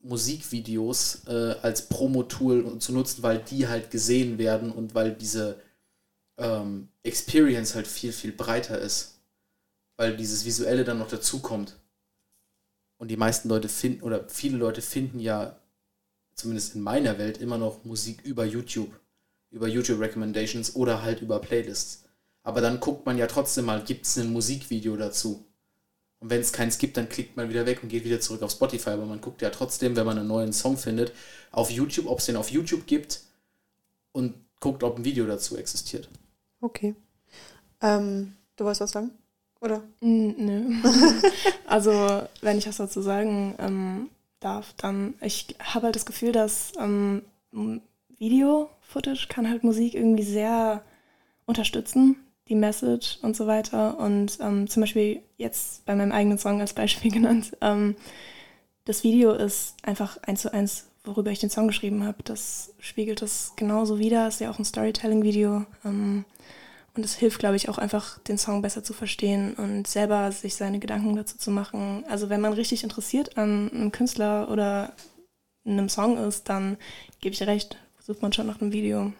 [0.00, 5.60] Musikvideos äh, als Promo-Tool zu nutzen, weil die halt gesehen werden und weil diese
[6.38, 9.18] ähm, Experience halt viel, viel breiter ist.
[9.98, 11.76] Weil dieses Visuelle dann noch dazukommt.
[12.96, 15.60] Und die meisten Leute finden, oder viele Leute finden ja,
[16.36, 18.98] zumindest in meiner Welt, immer noch Musik über YouTube.
[19.54, 22.04] Über YouTube Recommendations oder halt über Playlists.
[22.42, 25.46] Aber dann guckt man ja trotzdem mal, gibt es ein Musikvideo dazu?
[26.18, 28.50] Und wenn es keins gibt, dann klickt man wieder weg und geht wieder zurück auf
[28.50, 28.90] Spotify.
[28.90, 31.12] Aber man guckt ja trotzdem, wenn man einen neuen Song findet,
[31.52, 33.20] auf YouTube, ob es den auf YouTube gibt
[34.12, 36.08] und guckt, ob ein Video dazu existiert.
[36.60, 36.94] Okay.
[37.80, 39.10] Ähm, du wolltest was sagen?
[39.60, 39.82] Oder?
[40.00, 40.74] Mm, nö.
[41.66, 46.72] also, wenn ich was dazu sagen ähm, darf, dann, ich habe halt das Gefühl, dass
[46.78, 47.22] ähm,
[48.24, 50.82] Video-Footage kann halt Musik irgendwie sehr
[51.46, 52.16] unterstützen
[52.48, 53.98] die Message und so weiter.
[53.98, 57.96] Und ähm, zum Beispiel jetzt bei meinem eigenen Song als Beispiel genannt, ähm,
[58.84, 62.22] das Video ist einfach eins zu eins, worüber ich den Song geschrieben habe.
[62.22, 64.28] Das spiegelt das genauso wider.
[64.28, 65.64] Ist ja auch ein Storytelling-Video.
[65.84, 66.24] Ähm,
[66.96, 70.54] und es hilft, glaube ich, auch einfach, den Song besser zu verstehen und selber sich
[70.54, 72.04] seine Gedanken dazu zu machen.
[72.08, 74.92] Also wenn man richtig interessiert an einem Künstler oder
[75.66, 76.76] einem Song ist, dann
[77.20, 79.12] gebe ich recht, sucht man schon nach einem Video.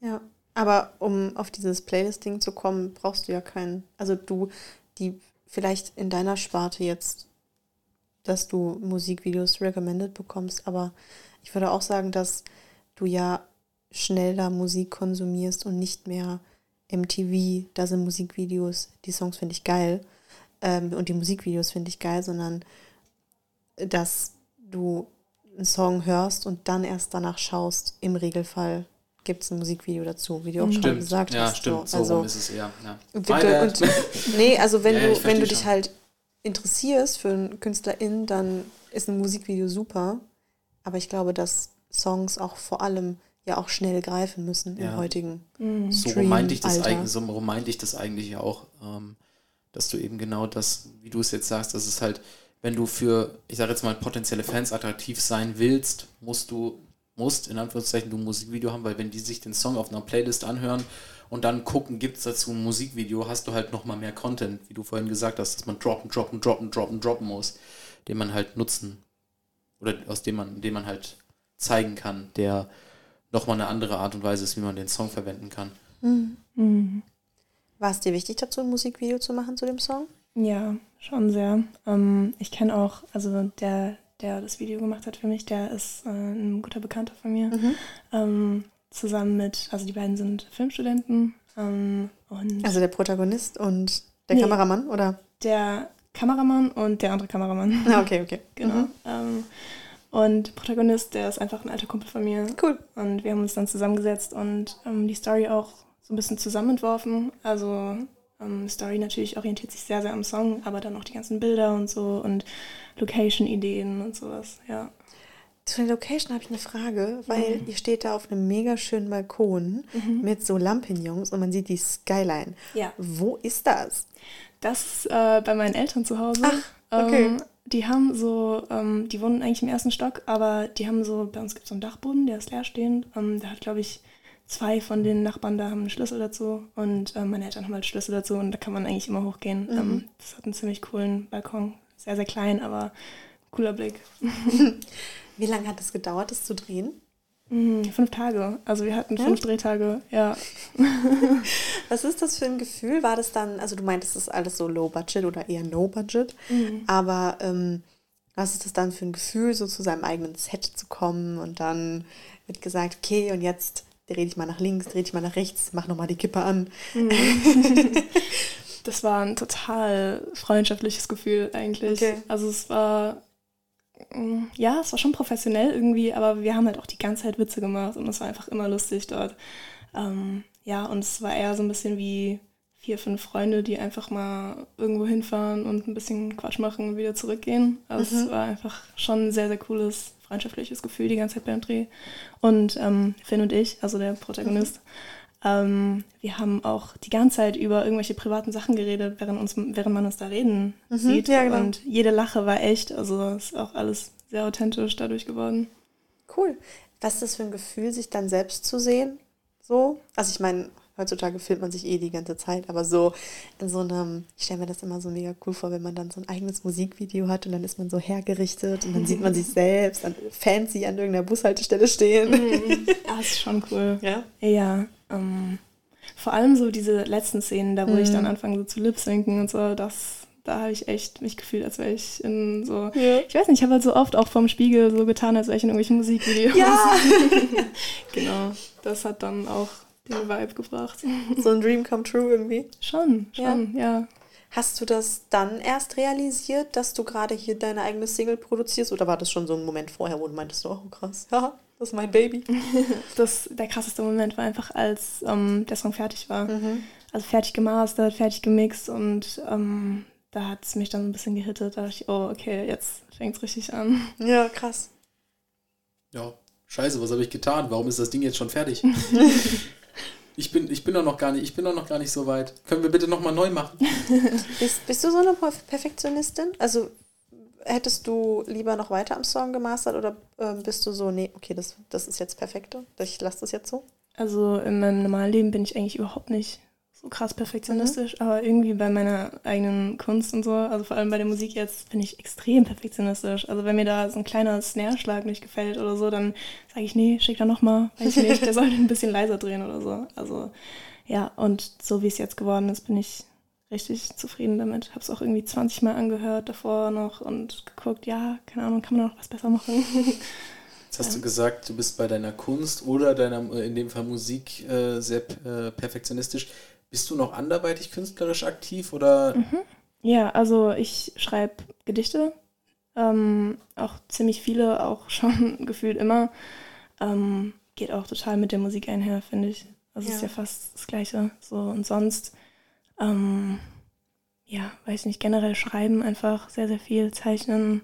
[0.00, 0.20] Ja,
[0.54, 3.84] aber um auf dieses Playlist-Ding zu kommen, brauchst du ja keinen.
[3.98, 4.48] Also du,
[4.98, 7.26] die vielleicht in deiner Sparte jetzt,
[8.22, 10.92] dass du Musikvideos recommended bekommst, aber
[11.42, 12.42] ich würde auch sagen, dass
[12.96, 13.46] du ja
[13.92, 16.40] schneller Musik konsumierst und nicht mehr
[16.90, 20.00] MTV, da sind Musikvideos, die Songs finde ich geil
[20.60, 22.64] ähm, und die Musikvideos finde ich geil, sondern
[23.76, 25.06] dass du
[25.56, 28.86] einen Song hörst und dann erst danach schaust, im Regelfall
[29.24, 30.84] gibt es ein Musikvideo dazu, wie du auch stimmt.
[30.84, 31.58] schon gesagt ja, hast.
[31.58, 32.70] Stimmt, so, also, ist es eher.
[32.84, 32.98] Ja.
[33.12, 33.88] Und, und,
[34.36, 35.66] nee, also wenn ja, du, wenn du dich schon.
[35.66, 35.90] halt
[36.42, 40.20] interessierst für einen KünstlerIn, dann ist ein Musikvideo super.
[40.84, 43.16] Aber ich glaube, dass Songs auch vor allem
[43.46, 44.90] ja auch schnell greifen müssen ja.
[44.90, 45.92] im heutigen mhm.
[45.92, 49.16] so meinte ich das eigentlich, so meinte ich das eigentlich ja auch, ähm,
[49.72, 52.20] dass du eben genau das, wie du es jetzt sagst, dass es halt,
[52.66, 56.80] wenn du für, ich sage jetzt mal, potenzielle Fans attraktiv sein willst, musst du
[57.14, 60.00] musst, in Anführungszeichen, du ein Musikvideo haben, weil wenn die sich den Song auf einer
[60.00, 60.82] Playlist anhören
[61.30, 64.74] und dann gucken, gibt es dazu ein Musikvideo, hast du halt nochmal mehr Content, wie
[64.74, 67.56] du vorhin gesagt hast, dass man droppen, droppen, droppen, droppen, droppen muss,
[68.08, 69.00] den man halt nutzen
[69.78, 71.18] oder aus dem man, den man halt
[71.58, 72.68] zeigen kann, der
[73.30, 75.70] nochmal eine andere Art und Weise ist, wie man den Song verwenden kann.
[76.00, 76.36] Mhm.
[76.56, 77.02] Mhm.
[77.78, 80.08] War es dir wichtig dazu, ein Musikvideo zu machen zu dem Song?
[80.36, 81.62] Ja, schon sehr.
[81.86, 86.04] Ähm, ich kenne auch, also der, der das Video gemacht hat für mich, der ist
[86.06, 87.48] äh, ein guter Bekannter von mir.
[87.48, 87.74] Mhm.
[88.12, 91.34] Ähm, zusammen mit, also die beiden sind Filmstudenten.
[91.56, 95.18] Ähm, und also der Protagonist und der nee, Kameramann, oder?
[95.42, 97.86] Der Kameramann und der andere Kameramann.
[97.88, 98.40] Ah, okay, okay.
[98.54, 98.74] genau.
[98.74, 98.88] Mhm.
[99.04, 99.44] Ähm,
[100.10, 102.46] und Protagonist, der ist einfach ein alter Kumpel von mir.
[102.62, 102.78] Cool.
[102.94, 105.70] Und wir haben uns dann zusammengesetzt und ähm, die Story auch
[106.02, 107.32] so ein bisschen zusammenentworfen.
[107.42, 107.96] Also
[108.40, 111.74] ähm, Story natürlich orientiert sich sehr, sehr am Song, aber dann auch die ganzen Bilder
[111.74, 112.44] und so und
[112.98, 114.90] Location-Ideen und sowas, ja.
[115.64, 117.66] Zu der Location habe ich eine Frage, weil mhm.
[117.66, 120.20] ihr steht da auf einem mega schönen Balkon mhm.
[120.22, 122.54] mit so Lampignons und man sieht die Skyline.
[122.74, 122.92] Ja.
[122.98, 124.06] Wo ist das?
[124.60, 126.42] Das ist äh, bei meinen Eltern zu Hause.
[126.44, 127.26] Ach, okay.
[127.26, 131.28] Ähm, die haben so, ähm, die wohnen eigentlich im ersten Stock, aber die haben so,
[131.32, 133.06] bei uns gibt es so einen Dachboden, der ist leerstehend.
[133.16, 134.00] Ähm, der hat, glaube ich,
[134.46, 137.86] zwei von den Nachbarn da haben einen Schlüssel dazu und äh, meine Eltern haben halt
[137.86, 139.66] Schlüssel dazu und da kann man eigentlich immer hochgehen.
[139.66, 139.78] Mhm.
[139.78, 141.74] Ähm, das hat einen ziemlich coolen Balkon.
[141.96, 142.92] Sehr, sehr klein, aber
[143.50, 144.00] cooler Blick.
[145.36, 146.92] Wie lange hat es gedauert, das zu drehen?
[147.48, 148.58] Mhm, fünf Tage.
[148.64, 149.46] Also wir hatten fünf ja?
[149.46, 150.36] Drehtage, ja.
[151.88, 153.02] Was ist das für ein Gefühl?
[153.02, 155.88] War das dann, also du meintest, das ist alles so low budget oder eher no
[155.88, 156.82] budget, mhm.
[156.86, 157.82] aber ähm,
[158.34, 161.58] was ist das dann für ein Gefühl, so zu seinem eigenen Set zu kommen und
[161.58, 162.04] dann
[162.46, 165.70] wird gesagt, okay, und jetzt dreh dich mal nach links, dreh dich mal nach rechts,
[165.72, 166.70] mach nochmal die Kippe an.
[166.94, 167.10] Mhm.
[168.84, 172.02] das war ein total freundschaftliches Gefühl eigentlich.
[172.02, 172.22] Okay.
[172.28, 173.22] Also es war
[174.12, 177.38] mm, ja, es war schon professionell irgendwie, aber wir haben halt auch die ganze Zeit
[177.38, 179.34] Witze gemacht und es war einfach immer lustig dort.
[179.94, 182.40] Ähm, ja, und es war eher so ein bisschen wie
[182.86, 187.16] vier, fünf Freunde, die einfach mal irgendwo hinfahren und ein bisschen Quatsch machen und wieder
[187.16, 187.78] zurückgehen.
[187.88, 188.22] Also mhm.
[188.22, 191.86] es war einfach schon ein sehr, sehr cooles freundschaftliches Gefühl die ganze Zeit beim Dreh.
[192.40, 194.76] Und ähm, Finn und ich, also der Protagonist,
[195.42, 195.48] mhm.
[195.48, 199.92] ähm, wir haben auch die ganze Zeit über irgendwelche privaten Sachen geredet, während, uns, während
[199.92, 200.96] man uns da reden mhm.
[200.96, 201.26] sieht.
[201.26, 201.58] Ja, genau.
[201.58, 205.66] Und jede Lache war echt, also ist auch alles sehr authentisch dadurch geworden.
[206.36, 206.56] Cool.
[207.00, 209.18] Was ist das für ein Gefühl, sich dann selbst zu sehen?
[209.60, 209.98] So?
[210.14, 213.12] Also ich meine, Heutzutage filmt man sich eh die ganze Zeit, aber so
[213.60, 216.10] in so einem, ich stelle mir das immer so mega cool vor, wenn man dann
[216.10, 219.34] so ein eigenes Musikvideo hat und dann ist man so hergerichtet und dann sieht man
[219.34, 222.30] sich selbst dann fancy an irgendeiner Bushaltestelle stehen.
[222.30, 222.86] Mhm.
[223.06, 223.98] Das ist schon cool.
[224.02, 224.24] Ja.
[224.40, 224.86] Ja.
[225.10, 225.58] Ähm,
[226.16, 227.98] vor allem so diese letzten Szenen, da wo mhm.
[227.98, 228.30] ich dann mhm.
[228.30, 231.90] anfange so zu lip-sinken und so, das da habe ich echt mich gefühlt, als wäre
[231.90, 232.90] ich in so.
[232.94, 233.18] Ja.
[233.28, 235.56] Ich weiß nicht, ich habe halt so oft auch vorm Spiegel so getan, als wäre
[235.56, 236.56] ich in irgendwelchen Musikvideos.
[236.56, 236.96] Ja!
[238.12, 238.52] genau.
[238.82, 239.68] Das hat dann auch
[240.14, 240.98] den Vibe gebracht.
[241.42, 242.66] So ein Dream come true irgendwie.
[242.80, 244.00] Schon, schon, ja.
[244.00, 244.08] ja.
[244.50, 248.92] Hast du das dann erst realisiert, dass du gerade hier deine eigene Single produzierst?
[248.92, 251.88] Oder war das schon so ein Moment vorher, wo du meintest, oh krass, ja, das
[251.88, 252.42] ist mein Baby?
[253.16, 256.46] das, der krasseste Moment war einfach, als ähm, der Song fertig war.
[256.46, 256.84] Mhm.
[257.12, 261.76] Also fertig gemastert, fertig gemixt und ähm, da hat es mich dann ein bisschen gehittet.
[261.76, 264.00] Da dachte ich, oh, okay, jetzt fängt es richtig an.
[264.18, 264.90] Ja, krass.
[266.12, 266.32] Ja,
[266.66, 267.66] scheiße, was habe ich getan?
[267.70, 268.82] Warum ist das Ding jetzt schon fertig?
[270.36, 272.26] Ich bin, ich bin doch noch gar nicht, ich bin doch noch gar nicht so
[272.26, 272.52] weit.
[272.66, 273.78] Können wir bitte nochmal neu machen?
[274.60, 276.52] bist, bist du so eine Perfektionistin?
[276.58, 276.90] Also
[277.64, 281.54] hättest du lieber noch weiter am Song gemastert oder äh, bist du so, nee, okay,
[281.54, 283.84] das, das ist jetzt perfekt, ich lasse das jetzt so?
[284.14, 286.60] Also in meinem normalen Leben bin ich eigentlich überhaupt nicht
[287.10, 288.26] krass perfektionistisch, mhm.
[288.26, 291.90] aber irgendwie bei meiner eigenen Kunst und so, also vor allem bei der Musik jetzt,
[291.90, 293.48] bin ich extrem perfektionistisch.
[293.48, 296.34] Also wenn mir da so ein kleiner Snare-Schlag nicht gefällt oder so, dann
[296.74, 299.62] sage ich, nee, schick da nochmal, weiß ich nicht, der soll ein bisschen leiser drehen
[299.62, 300.06] oder so.
[300.14, 300.50] Also
[301.06, 303.24] ja, und so wie es jetzt geworden ist, bin ich
[303.70, 304.90] richtig zufrieden damit.
[304.90, 308.96] Habe es auch irgendwie 20 Mal angehört davor noch und geguckt, ja, keine Ahnung, kann
[308.96, 309.84] man noch was besser machen.
[310.86, 311.14] Jetzt hast ja.
[311.16, 315.22] du gesagt, du bist bei deiner Kunst oder deiner, in dem Fall Musik, äh, sehr
[315.44, 316.48] äh, perfektionistisch.
[316.90, 319.34] Bist du noch anderweitig künstlerisch aktiv oder?
[319.36, 319.58] Mhm.
[320.02, 322.32] Ja, also ich schreibe Gedichte,
[322.94, 326.30] ähm, auch ziemlich viele, auch schon gefühlt immer.
[327.00, 329.66] Ähm, geht auch total mit der Musik einher, finde ich.
[329.94, 330.14] Also ja.
[330.14, 331.30] ist ja fast das Gleiche.
[331.40, 332.34] So und sonst,
[333.00, 333.58] ähm,
[334.44, 337.82] ja, weiß nicht, generell schreiben einfach sehr, sehr viel, zeichnen,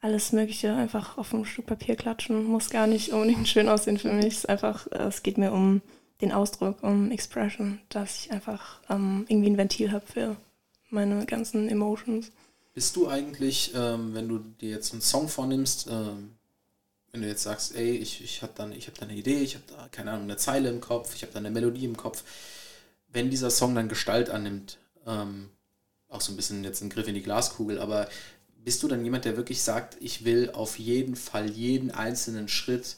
[0.00, 4.12] alles Mögliche einfach auf ein Stück Papier klatschen, muss gar nicht unbedingt schön aussehen für
[4.12, 4.26] mich.
[4.26, 5.80] Es ist einfach, es geht mir um
[6.20, 10.36] den Ausdruck, um Expression, dass ich einfach ähm, irgendwie ein Ventil habe für
[10.90, 12.30] meine ganzen Emotions.
[12.72, 16.30] Bist du eigentlich, ähm, wenn du dir jetzt einen Song vornimmst, ähm,
[17.12, 19.64] wenn du jetzt sagst, ey, ich, ich habe da, hab da eine Idee, ich habe
[19.68, 22.24] da, keine Ahnung, eine Zeile im Kopf, ich habe da eine Melodie im Kopf,
[23.08, 25.50] wenn dieser Song dann Gestalt annimmt, ähm,
[26.08, 28.08] auch so ein bisschen jetzt ein Griff in die Glaskugel, aber
[28.64, 32.96] bist du dann jemand, der wirklich sagt, ich will auf jeden Fall jeden einzelnen Schritt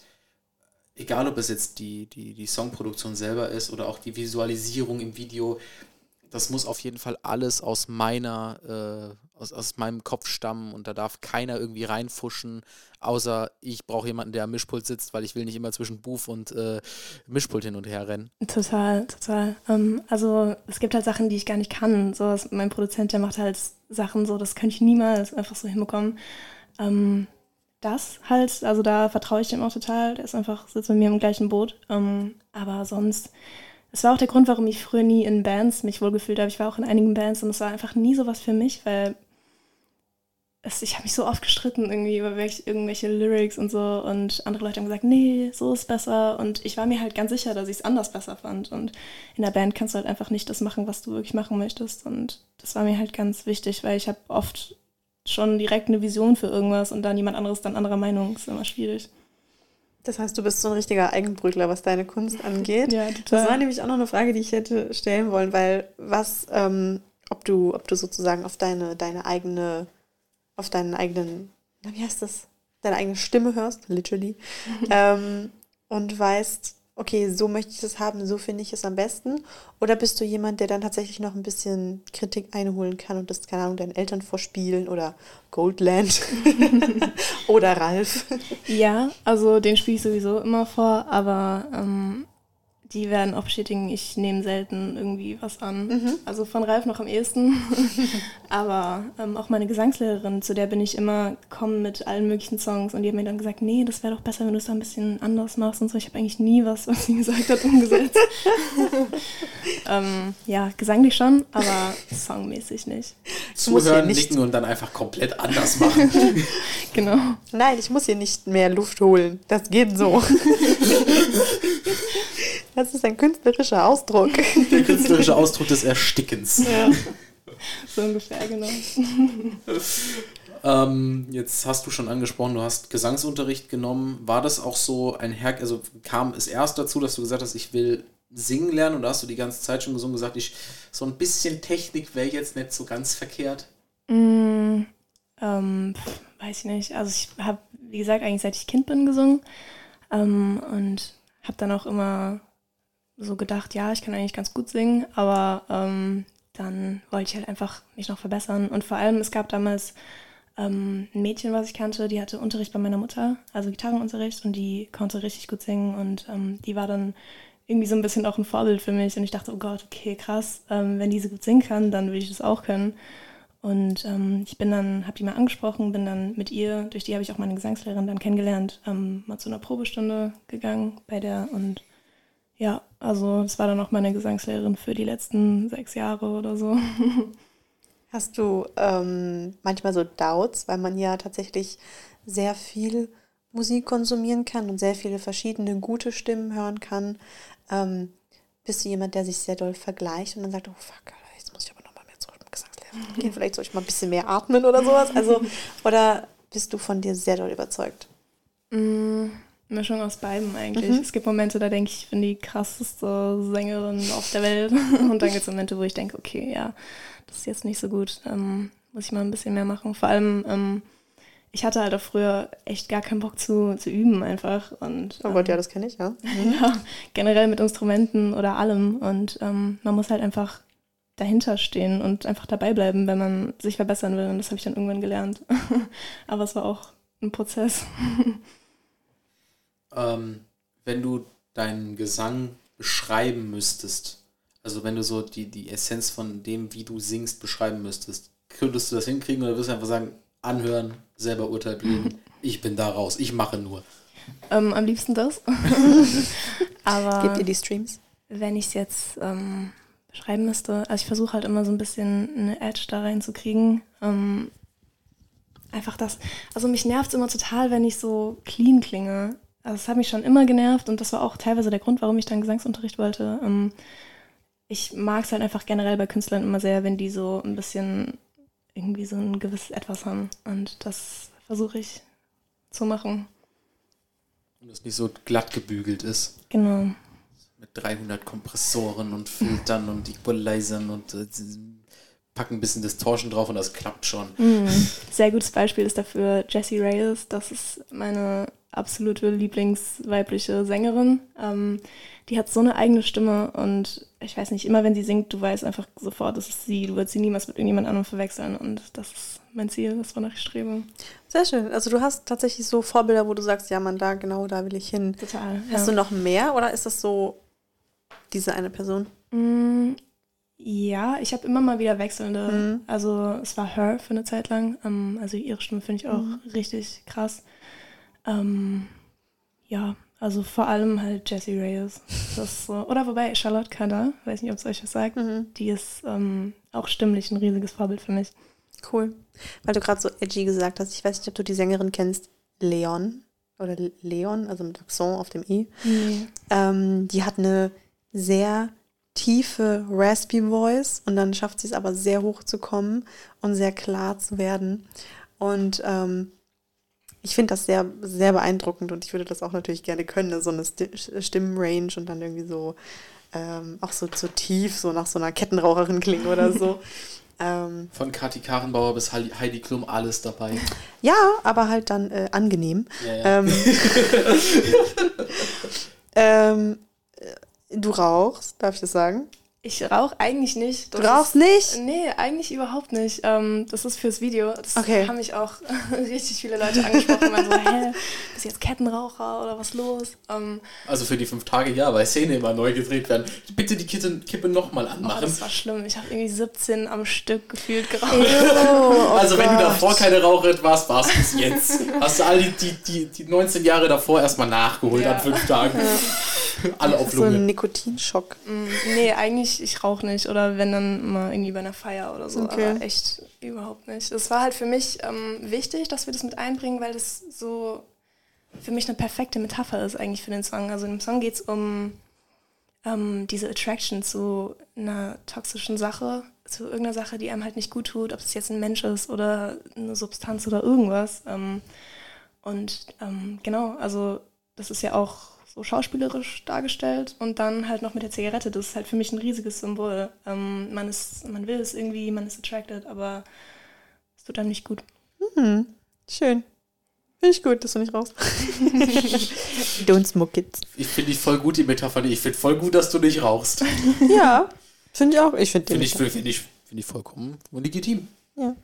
[0.97, 5.17] egal ob es jetzt die, die, die Songproduktion selber ist oder auch die Visualisierung im
[5.17, 5.61] Video,
[6.31, 10.87] das muss auf jeden Fall alles aus meiner, äh, aus, aus meinem Kopf stammen und
[10.87, 12.63] da darf keiner irgendwie reinfuschen,
[13.01, 16.29] außer ich brauche jemanden, der am Mischpult sitzt, weil ich will nicht immer zwischen Booth
[16.29, 16.81] und äh,
[17.27, 18.31] Mischpult hin und her rennen.
[18.47, 19.57] Total, total.
[19.69, 22.15] Ähm, also es gibt halt Sachen, die ich gar nicht kann.
[22.15, 26.19] So, mein Produzent, der macht halt Sachen so, das könnte ich niemals einfach so hinbekommen.
[26.79, 27.27] Ähm,
[27.81, 30.15] das halt, also da vertraue ich dem auch total.
[30.15, 31.79] Der ist einfach, sitzt mit mir im gleichen Boot.
[31.89, 33.31] Ähm, aber sonst,
[33.93, 36.49] es war auch der Grund, warum ich früher nie in Bands mich wohlgefühlt habe.
[36.49, 39.17] Ich war auch in einigen Bands und es war einfach nie sowas für mich, weil
[40.67, 44.45] es, ich habe mich so oft gestritten irgendwie über welche, irgendwelche Lyrics und so und
[44.47, 47.55] andere Leute haben gesagt, nee, so ist besser und ich war mir halt ganz sicher,
[47.55, 48.93] dass ich es anders besser fand und
[49.37, 52.05] in der Band kannst du halt einfach nicht das machen, was du wirklich machen möchtest
[52.05, 54.77] und das war mir halt ganz wichtig, weil ich habe oft
[55.27, 58.37] schon direkt eine Vision für irgendwas und dann jemand anderes dann anderer Meinung.
[58.37, 59.09] Ist immer schwierig.
[60.07, 62.93] Das heißt, du bist so ein richtiger Eigenbrötler, was deine Kunst angeht.
[62.93, 63.23] ja, total.
[63.41, 67.01] Das war nämlich auch noch eine Frage, die ich hätte stellen wollen, weil was, ähm,
[67.29, 69.89] ob du, ob du sozusagen auf deine, deine eigene,
[70.55, 71.51] auf deinen eigenen,
[71.83, 72.47] na, wie heißt das?
[72.83, 74.37] Deine eigene Stimme hörst, literally,
[74.91, 75.51] ähm,
[75.89, 79.45] und weißt, okay, so möchte ich es haben, so finde ich es am besten?
[79.81, 83.47] Oder bist du jemand, der dann tatsächlich noch ein bisschen Kritik einholen kann und das,
[83.47, 85.15] keine Ahnung, deinen Eltern vorspielen oder
[85.51, 86.23] Goldland
[87.49, 88.25] oder Ralf?
[88.67, 92.27] Ja, also den spiele ich sowieso immer vor, aber ähm,
[92.93, 95.89] die werden auch bestätigen, ich nehme selten irgendwie was an.
[95.89, 96.13] Mhm.
[96.25, 97.57] Also von Ralf noch am ehesten.
[98.49, 102.95] Aber ähm, auch meine Gesangslehrerin, zu der bin ich immer gekommen mit allen möglichen Songs
[102.95, 104.73] und die hat mir dann gesagt, nee, das wäre doch besser, wenn du es da
[104.73, 105.99] ein bisschen anders machst und so.
[105.99, 108.17] Ich habe eigentlich nie was, was sie gesagt hat, umgesetzt.
[109.89, 113.15] ähm, ja, gesanglich schon, aber songmäßig nicht.
[113.55, 116.11] Zuhören, nicht nicken und dann einfach komplett anders machen.
[116.93, 117.19] genau.
[117.53, 119.41] Nein, ich muss hier nicht mehr Luft holen.
[119.49, 120.23] Das geht so.
[122.75, 124.31] Das ist ein künstlerischer Ausdruck.
[124.71, 126.59] Der künstlerische Ausdruck des Erstickens.
[126.59, 126.91] Ja.
[127.95, 128.69] So ungefähr, genau.
[130.67, 134.19] Ähm, jetzt hast du schon angesprochen, du hast Gesangsunterricht genommen.
[134.27, 137.55] War das auch so ein Herk, also kam es erst dazu, dass du gesagt hast,
[137.55, 140.55] ich will singen lernen oder hast du die ganze Zeit schon gesungen gesagt, ich
[140.91, 143.69] so ein bisschen Technik wäre jetzt nicht so ganz verkehrt?
[144.09, 144.83] Mm,
[145.41, 145.95] ähm,
[146.41, 146.93] weiß ich nicht.
[146.97, 149.43] Also ich habe, wie gesagt, eigentlich seit ich Kind bin gesungen
[150.11, 151.15] ähm, und
[151.47, 152.41] habe dann auch immer
[153.17, 157.49] so gedacht, ja, ich kann eigentlich ganz gut singen, aber ähm, dann wollte ich halt
[157.49, 158.69] einfach mich noch verbessern.
[158.69, 159.95] Und vor allem, es gab damals
[160.57, 164.53] ähm, ein Mädchen, was ich kannte, die hatte Unterricht bei meiner Mutter, also Gitarrenunterricht, und
[164.53, 165.95] die konnte richtig gut singen.
[165.95, 167.15] Und ähm, die war dann
[167.67, 169.17] irgendwie so ein bisschen auch ein Vorbild für mich.
[169.17, 172.11] Und ich dachte, oh Gott, okay, krass, ähm, wenn die so gut singen kann, dann
[172.11, 172.95] will ich das auch können.
[173.67, 177.15] Und ähm, ich bin dann, habe die mal angesprochen, bin dann mit ihr, durch die
[177.15, 181.49] habe ich auch meine Gesangslehrerin dann kennengelernt, ähm, mal zu einer Probestunde gegangen bei der
[181.51, 181.83] und
[182.59, 186.79] ja, also es war dann auch meine Gesangslehrerin für die letzten sechs Jahre oder so.
[188.13, 191.77] Hast du ähm, manchmal so Doubts, weil man ja tatsächlich
[192.25, 193.09] sehr viel
[193.51, 197.19] Musik konsumieren kann und sehr viele verschiedene gute Stimmen hören kann?
[197.69, 198.13] Ähm,
[198.65, 201.65] bist du jemand, der sich sehr doll vergleicht und dann sagt, oh fuck, jetzt muss
[201.65, 202.21] ich aber nochmal mehr
[203.19, 205.15] gehen, vielleicht soll ich mal ein bisschen mehr atmen oder sowas?
[205.15, 205.41] Also,
[205.85, 208.09] oder bist du von dir sehr doll überzeugt?
[208.71, 209.27] Mm,
[209.69, 210.91] Mischung aus beidem eigentlich.
[210.91, 210.99] Mhm.
[211.01, 214.73] Es gibt Momente, da denke ich, ich bin die krasseste Sängerin auf der Welt.
[215.01, 216.73] Und dann gibt es Momente, wo ich denke, okay, ja,
[217.27, 218.21] das ist jetzt nicht so gut.
[218.27, 219.95] Ähm, muss ich mal ein bisschen mehr machen.
[219.95, 220.83] Vor allem, ähm,
[221.53, 224.73] ich hatte halt auch früher echt gar keinen Bock zu, zu üben einfach.
[224.81, 226.11] Und, oh Gott, ähm, ja, das kenne ich, ja.
[226.23, 226.55] Mhm.
[226.61, 226.73] ja.
[227.15, 228.97] Generell mit Instrumenten oder allem.
[228.97, 230.61] Und ähm, man muss halt einfach
[231.17, 234.29] dahinter stehen und einfach dabei bleiben, wenn man sich verbessern will.
[234.29, 235.43] Und das habe ich dann irgendwann gelernt.
[236.27, 237.85] Aber es war auch ein Prozess
[239.97, 240.41] ähm,
[240.85, 244.23] wenn du deinen Gesang beschreiben müsstest,
[244.63, 248.93] also wenn du so die, die Essenz von dem, wie du singst, beschreiben müsstest, könntest
[248.93, 252.89] du das hinkriegen oder wirst du einfach sagen, anhören, selber Urteil bilden, ich bin da
[252.89, 253.83] raus, ich mache nur.
[254.51, 255.43] Ähm, am liebsten das.
[256.85, 258.01] Aber Gebt ihr die Streams?
[258.29, 259.73] Wenn ich es jetzt ähm,
[260.17, 263.83] beschreiben müsste, also ich versuche halt immer so ein bisschen eine Edge da reinzukriegen.
[264.01, 264.51] Ähm,
[265.73, 266.19] einfach das,
[266.55, 269.37] also mich nervt es immer total, wenn ich so clean klinge.
[269.63, 272.19] Also es hat mich schon immer genervt und das war auch teilweise der Grund, warum
[272.19, 273.41] ich dann Gesangsunterricht wollte.
[273.43, 273.73] Ähm,
[274.69, 278.19] ich mag es halt einfach generell bei Künstlern immer sehr, wenn die so ein bisschen
[278.75, 280.31] irgendwie so ein gewisses Etwas haben.
[280.45, 282.03] Und das versuche ich
[282.71, 283.27] zu machen.
[284.61, 286.39] Und es nicht so glatt gebügelt ist.
[286.49, 286.95] Genau.
[287.59, 291.27] Mit 300 Kompressoren und Filtern und Equalizern und äh,
[292.35, 294.29] packen ein bisschen Distortion drauf und das klappt schon.
[294.37, 294.69] Mm,
[295.11, 297.29] sehr gutes Beispiel ist dafür Jessie Reyes.
[297.29, 301.21] Das ist meine absolute Lieblingsweibliche Sängerin.
[301.41, 301.81] Ähm,
[302.29, 305.41] die hat so eine eigene Stimme und ich weiß nicht, immer wenn sie singt, du
[305.41, 306.87] weißt einfach sofort, das ist sie.
[306.87, 310.35] Du wirst sie niemals mit irgendjemand anderem verwechseln und das ist mein Ziel, das wonach
[310.35, 310.83] ich strebe.
[311.29, 311.73] Sehr schön.
[311.73, 314.75] Also du hast tatsächlich so Vorbilder, wo du sagst, ja man, da genau, da will
[314.75, 315.17] ich hin.
[315.17, 315.63] Total.
[315.73, 315.93] Hast ja.
[315.93, 317.41] du noch mehr oder ist das so
[318.33, 319.07] diese eine Person?
[319.31, 319.95] Mm,
[320.59, 322.49] ja, ich habe immer mal wieder wechselnde.
[322.51, 322.81] Mhm.
[322.87, 324.79] Also es war Her für eine Zeit lang.
[324.85, 326.41] Ähm, also ihre Stimme finde ich auch mhm.
[326.55, 327.43] richtig krass.
[328.27, 328.87] Ähm,
[329.67, 332.01] ja, also vor allem halt Jessie Reyes.
[332.37, 335.53] Das oder wobei Charlotte Kader, weiß nicht, ob es euch was sagt, mhm.
[335.55, 338.33] die ist ähm, auch stimmlich ein riesiges Vorbild für mich.
[338.93, 339.15] Cool.
[339.65, 342.31] Weil du gerade so edgy gesagt hast, ich weiß nicht, ob du die Sängerin kennst,
[342.61, 343.23] Leon
[343.59, 345.69] oder Leon, also mit Accent auf dem I.
[345.85, 346.29] Nee.
[346.51, 347.71] Ähm, die hat eine
[348.17, 348.71] sehr
[349.15, 353.05] tiefe, raspy Voice und dann schafft sie es aber sehr hoch zu kommen
[353.41, 354.87] und sehr klar zu werden.
[355.39, 356.33] Und ähm,
[357.23, 360.51] ich finde das sehr, sehr beeindruckend und ich würde das auch natürlich gerne können, so
[360.51, 362.77] eine Stimmenrange und dann irgendwie so
[363.33, 366.81] ähm, auch so zu tief, so nach so einer Kettenraucherin klingen oder so.
[367.41, 370.59] ähm, Von Kati Karenbauer bis Heidi Klum alles dabei.
[371.03, 372.87] Ja, aber halt dann äh, angenehm.
[373.05, 373.39] Ja, ja.
[373.39, 373.53] Ähm,
[376.15, 376.79] ähm,
[377.71, 379.29] Du rauchst, darf ich das sagen?
[379.67, 380.95] Ich rauche eigentlich nicht.
[380.95, 381.85] Das du rauchst ist, nicht?
[381.85, 383.23] Nee, eigentlich überhaupt nicht.
[383.25, 384.53] Ähm, das ist fürs Video.
[384.53, 385.09] Das okay.
[385.09, 385.55] haben mich auch
[386.09, 387.35] richtig viele Leute angesprochen.
[387.35, 387.93] und so, hä,
[388.33, 390.13] bist du jetzt Kettenraucher oder was los?
[390.29, 393.25] Ähm, also für die fünf Tage ja, weil Szene immer neu gedreht werden.
[393.57, 395.19] Bitte die Kippe, Kippe nochmal anmachen.
[395.19, 395.85] Oh, das war schlimm.
[395.85, 398.13] Ich habe irgendwie 17 am Stück gefühlt geraucht.
[398.15, 401.81] Oh, also wenn du davor keine Raucherin warst, warst du es jetzt.
[402.01, 405.15] Hast du all die, die, die, die 19 Jahre davor erstmal nachgeholt ja.
[405.15, 405.77] an fünf Tagen.
[405.77, 405.85] Ja.
[406.79, 407.31] Alle auf Lunge.
[407.31, 408.37] So ein Nikotinschock.
[408.47, 410.29] Mm, nee, eigentlich, ich rauche nicht.
[410.29, 412.43] Oder wenn dann mal irgendwie bei einer Feier oder so.
[412.43, 412.71] Okay.
[412.71, 414.13] Aber echt überhaupt nicht.
[414.13, 417.83] Es war halt für mich ähm, wichtig, dass wir das mit einbringen, weil das so
[418.61, 420.71] für mich eine perfekte Metapher ist eigentlich für den Song.
[420.71, 421.93] Also im Song geht es um
[422.85, 427.89] ähm, diese Attraction zu einer toxischen Sache, zu irgendeiner Sache, die einem halt nicht gut
[427.89, 431.23] tut, ob es jetzt ein Mensch ist oder eine Substanz oder irgendwas.
[431.27, 431.61] Ähm,
[432.43, 434.21] und ähm, genau, also
[434.55, 438.51] das ist ja auch so schauspielerisch dargestellt und dann halt noch mit der Zigarette.
[438.51, 440.11] Das ist halt für mich ein riesiges Symbol.
[440.27, 443.25] Ähm, man, ist, man will es irgendwie, man ist attracted, aber
[444.17, 444.83] es tut einem nicht gut.
[445.35, 445.67] Mhm.
[446.09, 446.43] Schön.
[447.19, 448.13] Finde ich gut, dass du nicht rauchst.
[449.87, 450.59] Don't smoke it.
[450.77, 452.05] Ich finde ich voll gut, die Metapher.
[452.05, 453.65] Ich finde voll gut, dass du nicht rauchst.
[454.15, 454.51] ja,
[454.93, 455.33] finde ich auch.
[455.33, 458.09] Ich finde find ich, find ich, find ich vollkommen legitim.
[458.37, 458.55] Ja.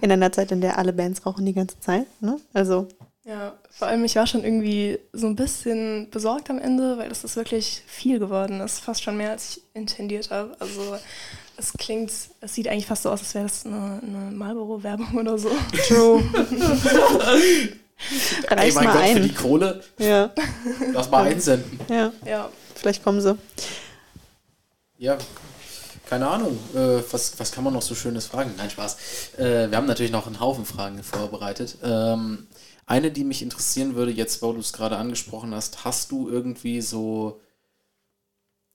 [0.00, 2.06] In einer Zeit, in der alle Bands rauchen die ganze Zeit.
[2.20, 2.40] Ne?
[2.52, 2.88] Also
[3.24, 7.22] ja, vor allem ich war schon irgendwie so ein bisschen besorgt am Ende, weil das
[7.22, 8.58] ist wirklich viel geworden.
[8.58, 10.56] Das ist fast schon mehr, als ich intendiert habe.
[10.58, 10.96] Also
[11.56, 12.10] es klingt,
[12.40, 15.50] es sieht eigentlich fast so aus, als wäre das eine, eine Marlboro-Werbung oder so.
[15.86, 16.22] True.
[18.50, 19.16] Ey, mein Gott, ein.
[19.16, 19.80] für die Kohle.
[19.98, 20.30] Ja.
[20.92, 21.78] Lass mal einsenden.
[21.88, 22.12] Ja.
[22.26, 22.48] ja.
[22.74, 23.38] Vielleicht kommen sie.
[24.98, 25.16] Ja,
[26.08, 26.58] keine Ahnung.
[26.74, 28.52] Äh, was, was kann man noch so Schönes fragen?
[28.56, 28.96] Nein, Spaß.
[29.38, 31.78] Äh, wir haben natürlich noch einen Haufen Fragen vorbereitet.
[31.82, 32.48] Ähm,
[32.86, 36.80] eine, die mich interessieren würde, jetzt, wo du es gerade angesprochen hast, hast du irgendwie
[36.80, 37.40] so,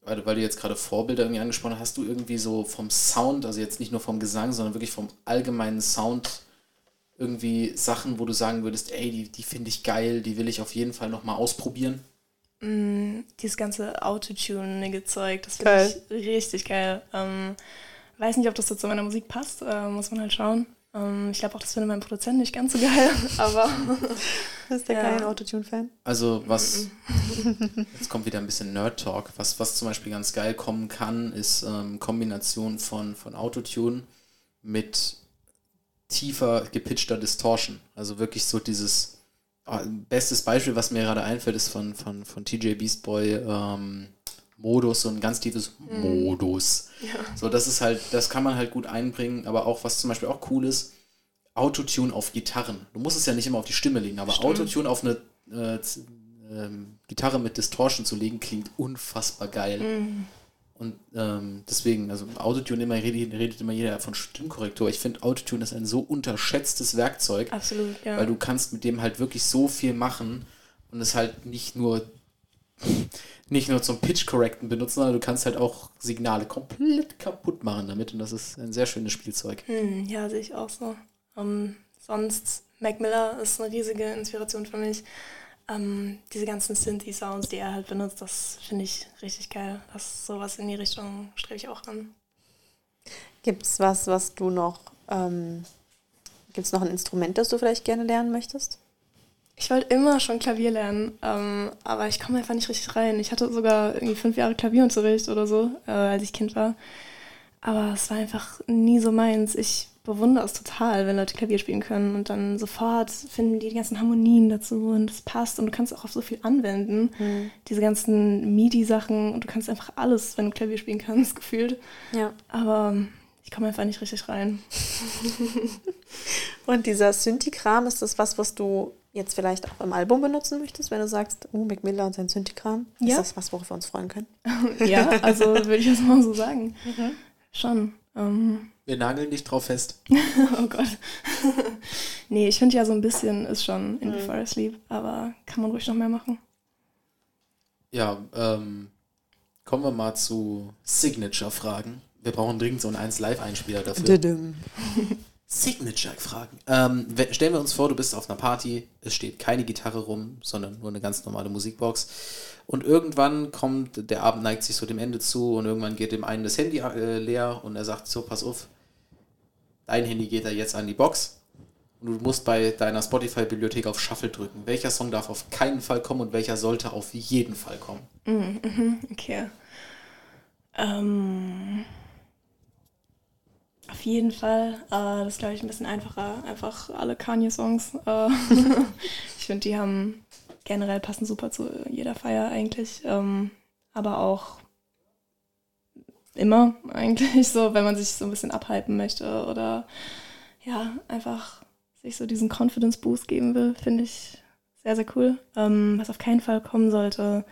[0.02, 3.46] weil, weil du jetzt gerade Vorbilder irgendwie angesprochen hast, hast du irgendwie so vom Sound,
[3.46, 6.42] also jetzt nicht nur vom Gesang, sondern wirklich vom allgemeinen Sound
[7.18, 10.62] irgendwie Sachen, wo du sagen würdest, ey, die, die finde ich geil, die will ich
[10.62, 12.04] auf jeden Fall nochmal ausprobieren?
[12.60, 17.02] Mm, dieses ganze Autotune-Zeug, das finde ich richtig geil.
[17.14, 17.56] Ähm,
[18.18, 20.66] weiß nicht, ob das so zu meiner Musik passt, äh, muss man halt schauen.
[20.94, 23.70] Ähm, ich glaube auch, das findet mein Produzent nicht ganz so geil, aber.
[24.70, 25.02] ist der ja.
[25.02, 25.90] kein Autotune-Fan?
[26.04, 26.88] Also, was.
[27.94, 29.32] jetzt kommt wieder ein bisschen Nerd-Talk.
[29.38, 34.04] Was, was zum Beispiel ganz geil kommen kann, ist ähm, Kombination von, von Autotune
[34.62, 35.18] mit
[36.08, 37.80] tiefer gepitchter Distortion.
[37.96, 39.14] Also wirklich so dieses.
[39.70, 43.34] Oh, bestes Beispiel, was mir gerade einfällt, ist von, von, von TJ Beastboy.
[43.34, 44.08] Ähm,
[44.58, 46.24] Modus, so ein ganz tiefes mhm.
[46.24, 46.90] Modus.
[47.02, 47.20] Ja.
[47.36, 50.30] So, das ist halt, das kann man halt gut einbringen, aber auch, was zum Beispiel
[50.30, 50.94] auch cool ist,
[51.54, 52.86] Autotune auf Gitarren.
[52.94, 54.60] Du musst es ja nicht immer auf die Stimme legen, aber Stimmt.
[54.60, 55.18] Autotune auf eine
[55.52, 55.80] äh,
[56.52, 59.80] ähm, Gitarre mit Distortion zu legen, klingt unfassbar geil.
[59.80, 60.26] Mhm.
[60.76, 64.90] Und ähm, deswegen, also Autotune immer redet, redet immer jeder von Stimmkorrektur.
[64.90, 67.52] Ich finde Autotune ist ein so unterschätztes Werkzeug.
[67.52, 68.18] Absolut, ja.
[68.18, 70.46] Weil du kannst mit dem halt wirklich so viel machen
[70.92, 72.08] und es halt nicht nur
[73.50, 78.14] nicht nur zum Pitch-Correcten benutzen, sondern du kannst halt auch Signale komplett kaputt machen damit
[78.14, 79.64] und das ist ein sehr schönes Spielzeug.
[79.68, 80.96] Hm, ja, sehe ich auch so.
[81.36, 85.04] Um, sonst, Mac Miller ist eine riesige Inspiration für mich.
[85.70, 89.82] Um, diese ganzen Synthi-Sounds, die er halt benutzt, das finde ich richtig geil.
[89.94, 92.14] Das sowas in die Richtung strebe ich auch an.
[93.44, 94.80] Gibt es was, was du noch,
[95.10, 95.64] ähm,
[96.54, 98.80] gibt es noch ein Instrument, das du vielleicht gerne lernen möchtest?
[99.60, 103.20] Ich wollte immer schon Klavier lernen, ähm, aber ich komme einfach nicht richtig rein.
[103.20, 106.76] Ich hatte sogar irgendwie fünf Jahre Klavierunterricht oder so, äh, als ich Kind war.
[107.60, 109.56] Aber es war einfach nie so meins.
[109.56, 113.76] Ich bewundere es total, wenn Leute Klavier spielen können und dann sofort finden die die
[113.76, 117.10] ganzen Harmonien dazu und es passt und du kannst auch auf so viel anwenden.
[117.18, 117.52] Mhm.
[117.68, 121.82] Diese ganzen MIDI-Sachen und du kannst einfach alles, wenn du Klavier spielen kannst, gefühlt.
[122.14, 122.32] Ja.
[122.48, 122.96] Aber
[123.44, 124.60] ich komme einfach nicht richtig rein.
[126.68, 130.92] und dieser Synthi-Kram, ist das was, was du jetzt vielleicht auch im Album benutzen möchtest,
[130.92, 132.86] wenn du sagst, oh, Mac Miller und sein Synthikram?
[133.00, 133.10] Ja.
[133.10, 134.28] Ist das was, worauf wir uns freuen können?
[134.86, 136.76] ja, also würde ich das mal so sagen.
[136.86, 137.12] Mhm.
[137.52, 137.94] Schon.
[138.16, 138.72] Ähm.
[138.86, 140.02] Wir nageln dich drauf fest.
[140.10, 140.98] oh Gott.
[142.30, 144.14] nee, ich finde ja so ein bisschen ist schon in mhm.
[144.14, 146.38] Before I Sleep, aber kann man ruhig noch mehr machen.
[147.92, 148.90] Ja, ähm,
[149.66, 152.02] kommen wir mal zu Signature-Fragen.
[152.22, 154.20] Wir brauchen dringend so einen 1-Live-Einspieler dafür.
[155.50, 156.60] Signature-Fragen.
[156.68, 160.38] Ähm, stellen wir uns vor, du bist auf einer Party, es steht keine Gitarre rum,
[160.44, 162.10] sondern nur eine ganz normale Musikbox.
[162.66, 166.26] Und irgendwann kommt, der Abend neigt sich so dem Ende zu und irgendwann geht dem
[166.26, 168.68] einen das Handy äh, leer und er sagt so, pass auf,
[169.86, 171.38] dein Handy geht da jetzt an die Box
[172.02, 174.64] und du musst bei deiner Spotify-Bibliothek auf Shuffle drücken.
[174.66, 178.02] Welcher Song darf auf keinen Fall kommen und welcher sollte auf jeden Fall kommen?
[178.26, 179.50] Mhm, mhm, okay.
[180.78, 181.86] Ähm,
[183.90, 184.74] auf jeden Fall.
[184.88, 186.44] Äh, das ist, glaube ich, ein bisschen einfacher.
[186.46, 187.96] Einfach alle Kanye-Songs.
[188.06, 188.28] Äh,
[189.38, 190.26] ich finde, die haben
[190.64, 193.02] generell passen super zu jeder Feier eigentlich.
[193.06, 193.52] Ähm,
[193.94, 194.60] aber auch
[196.36, 199.88] immer eigentlich so, wenn man sich so ein bisschen abhypen möchte oder
[200.64, 201.64] ja, einfach
[202.02, 204.38] sich so diesen Confidence Boost geben will, finde ich
[204.84, 205.38] sehr, sehr cool.
[205.56, 207.44] Ähm, was auf keinen Fall kommen sollte.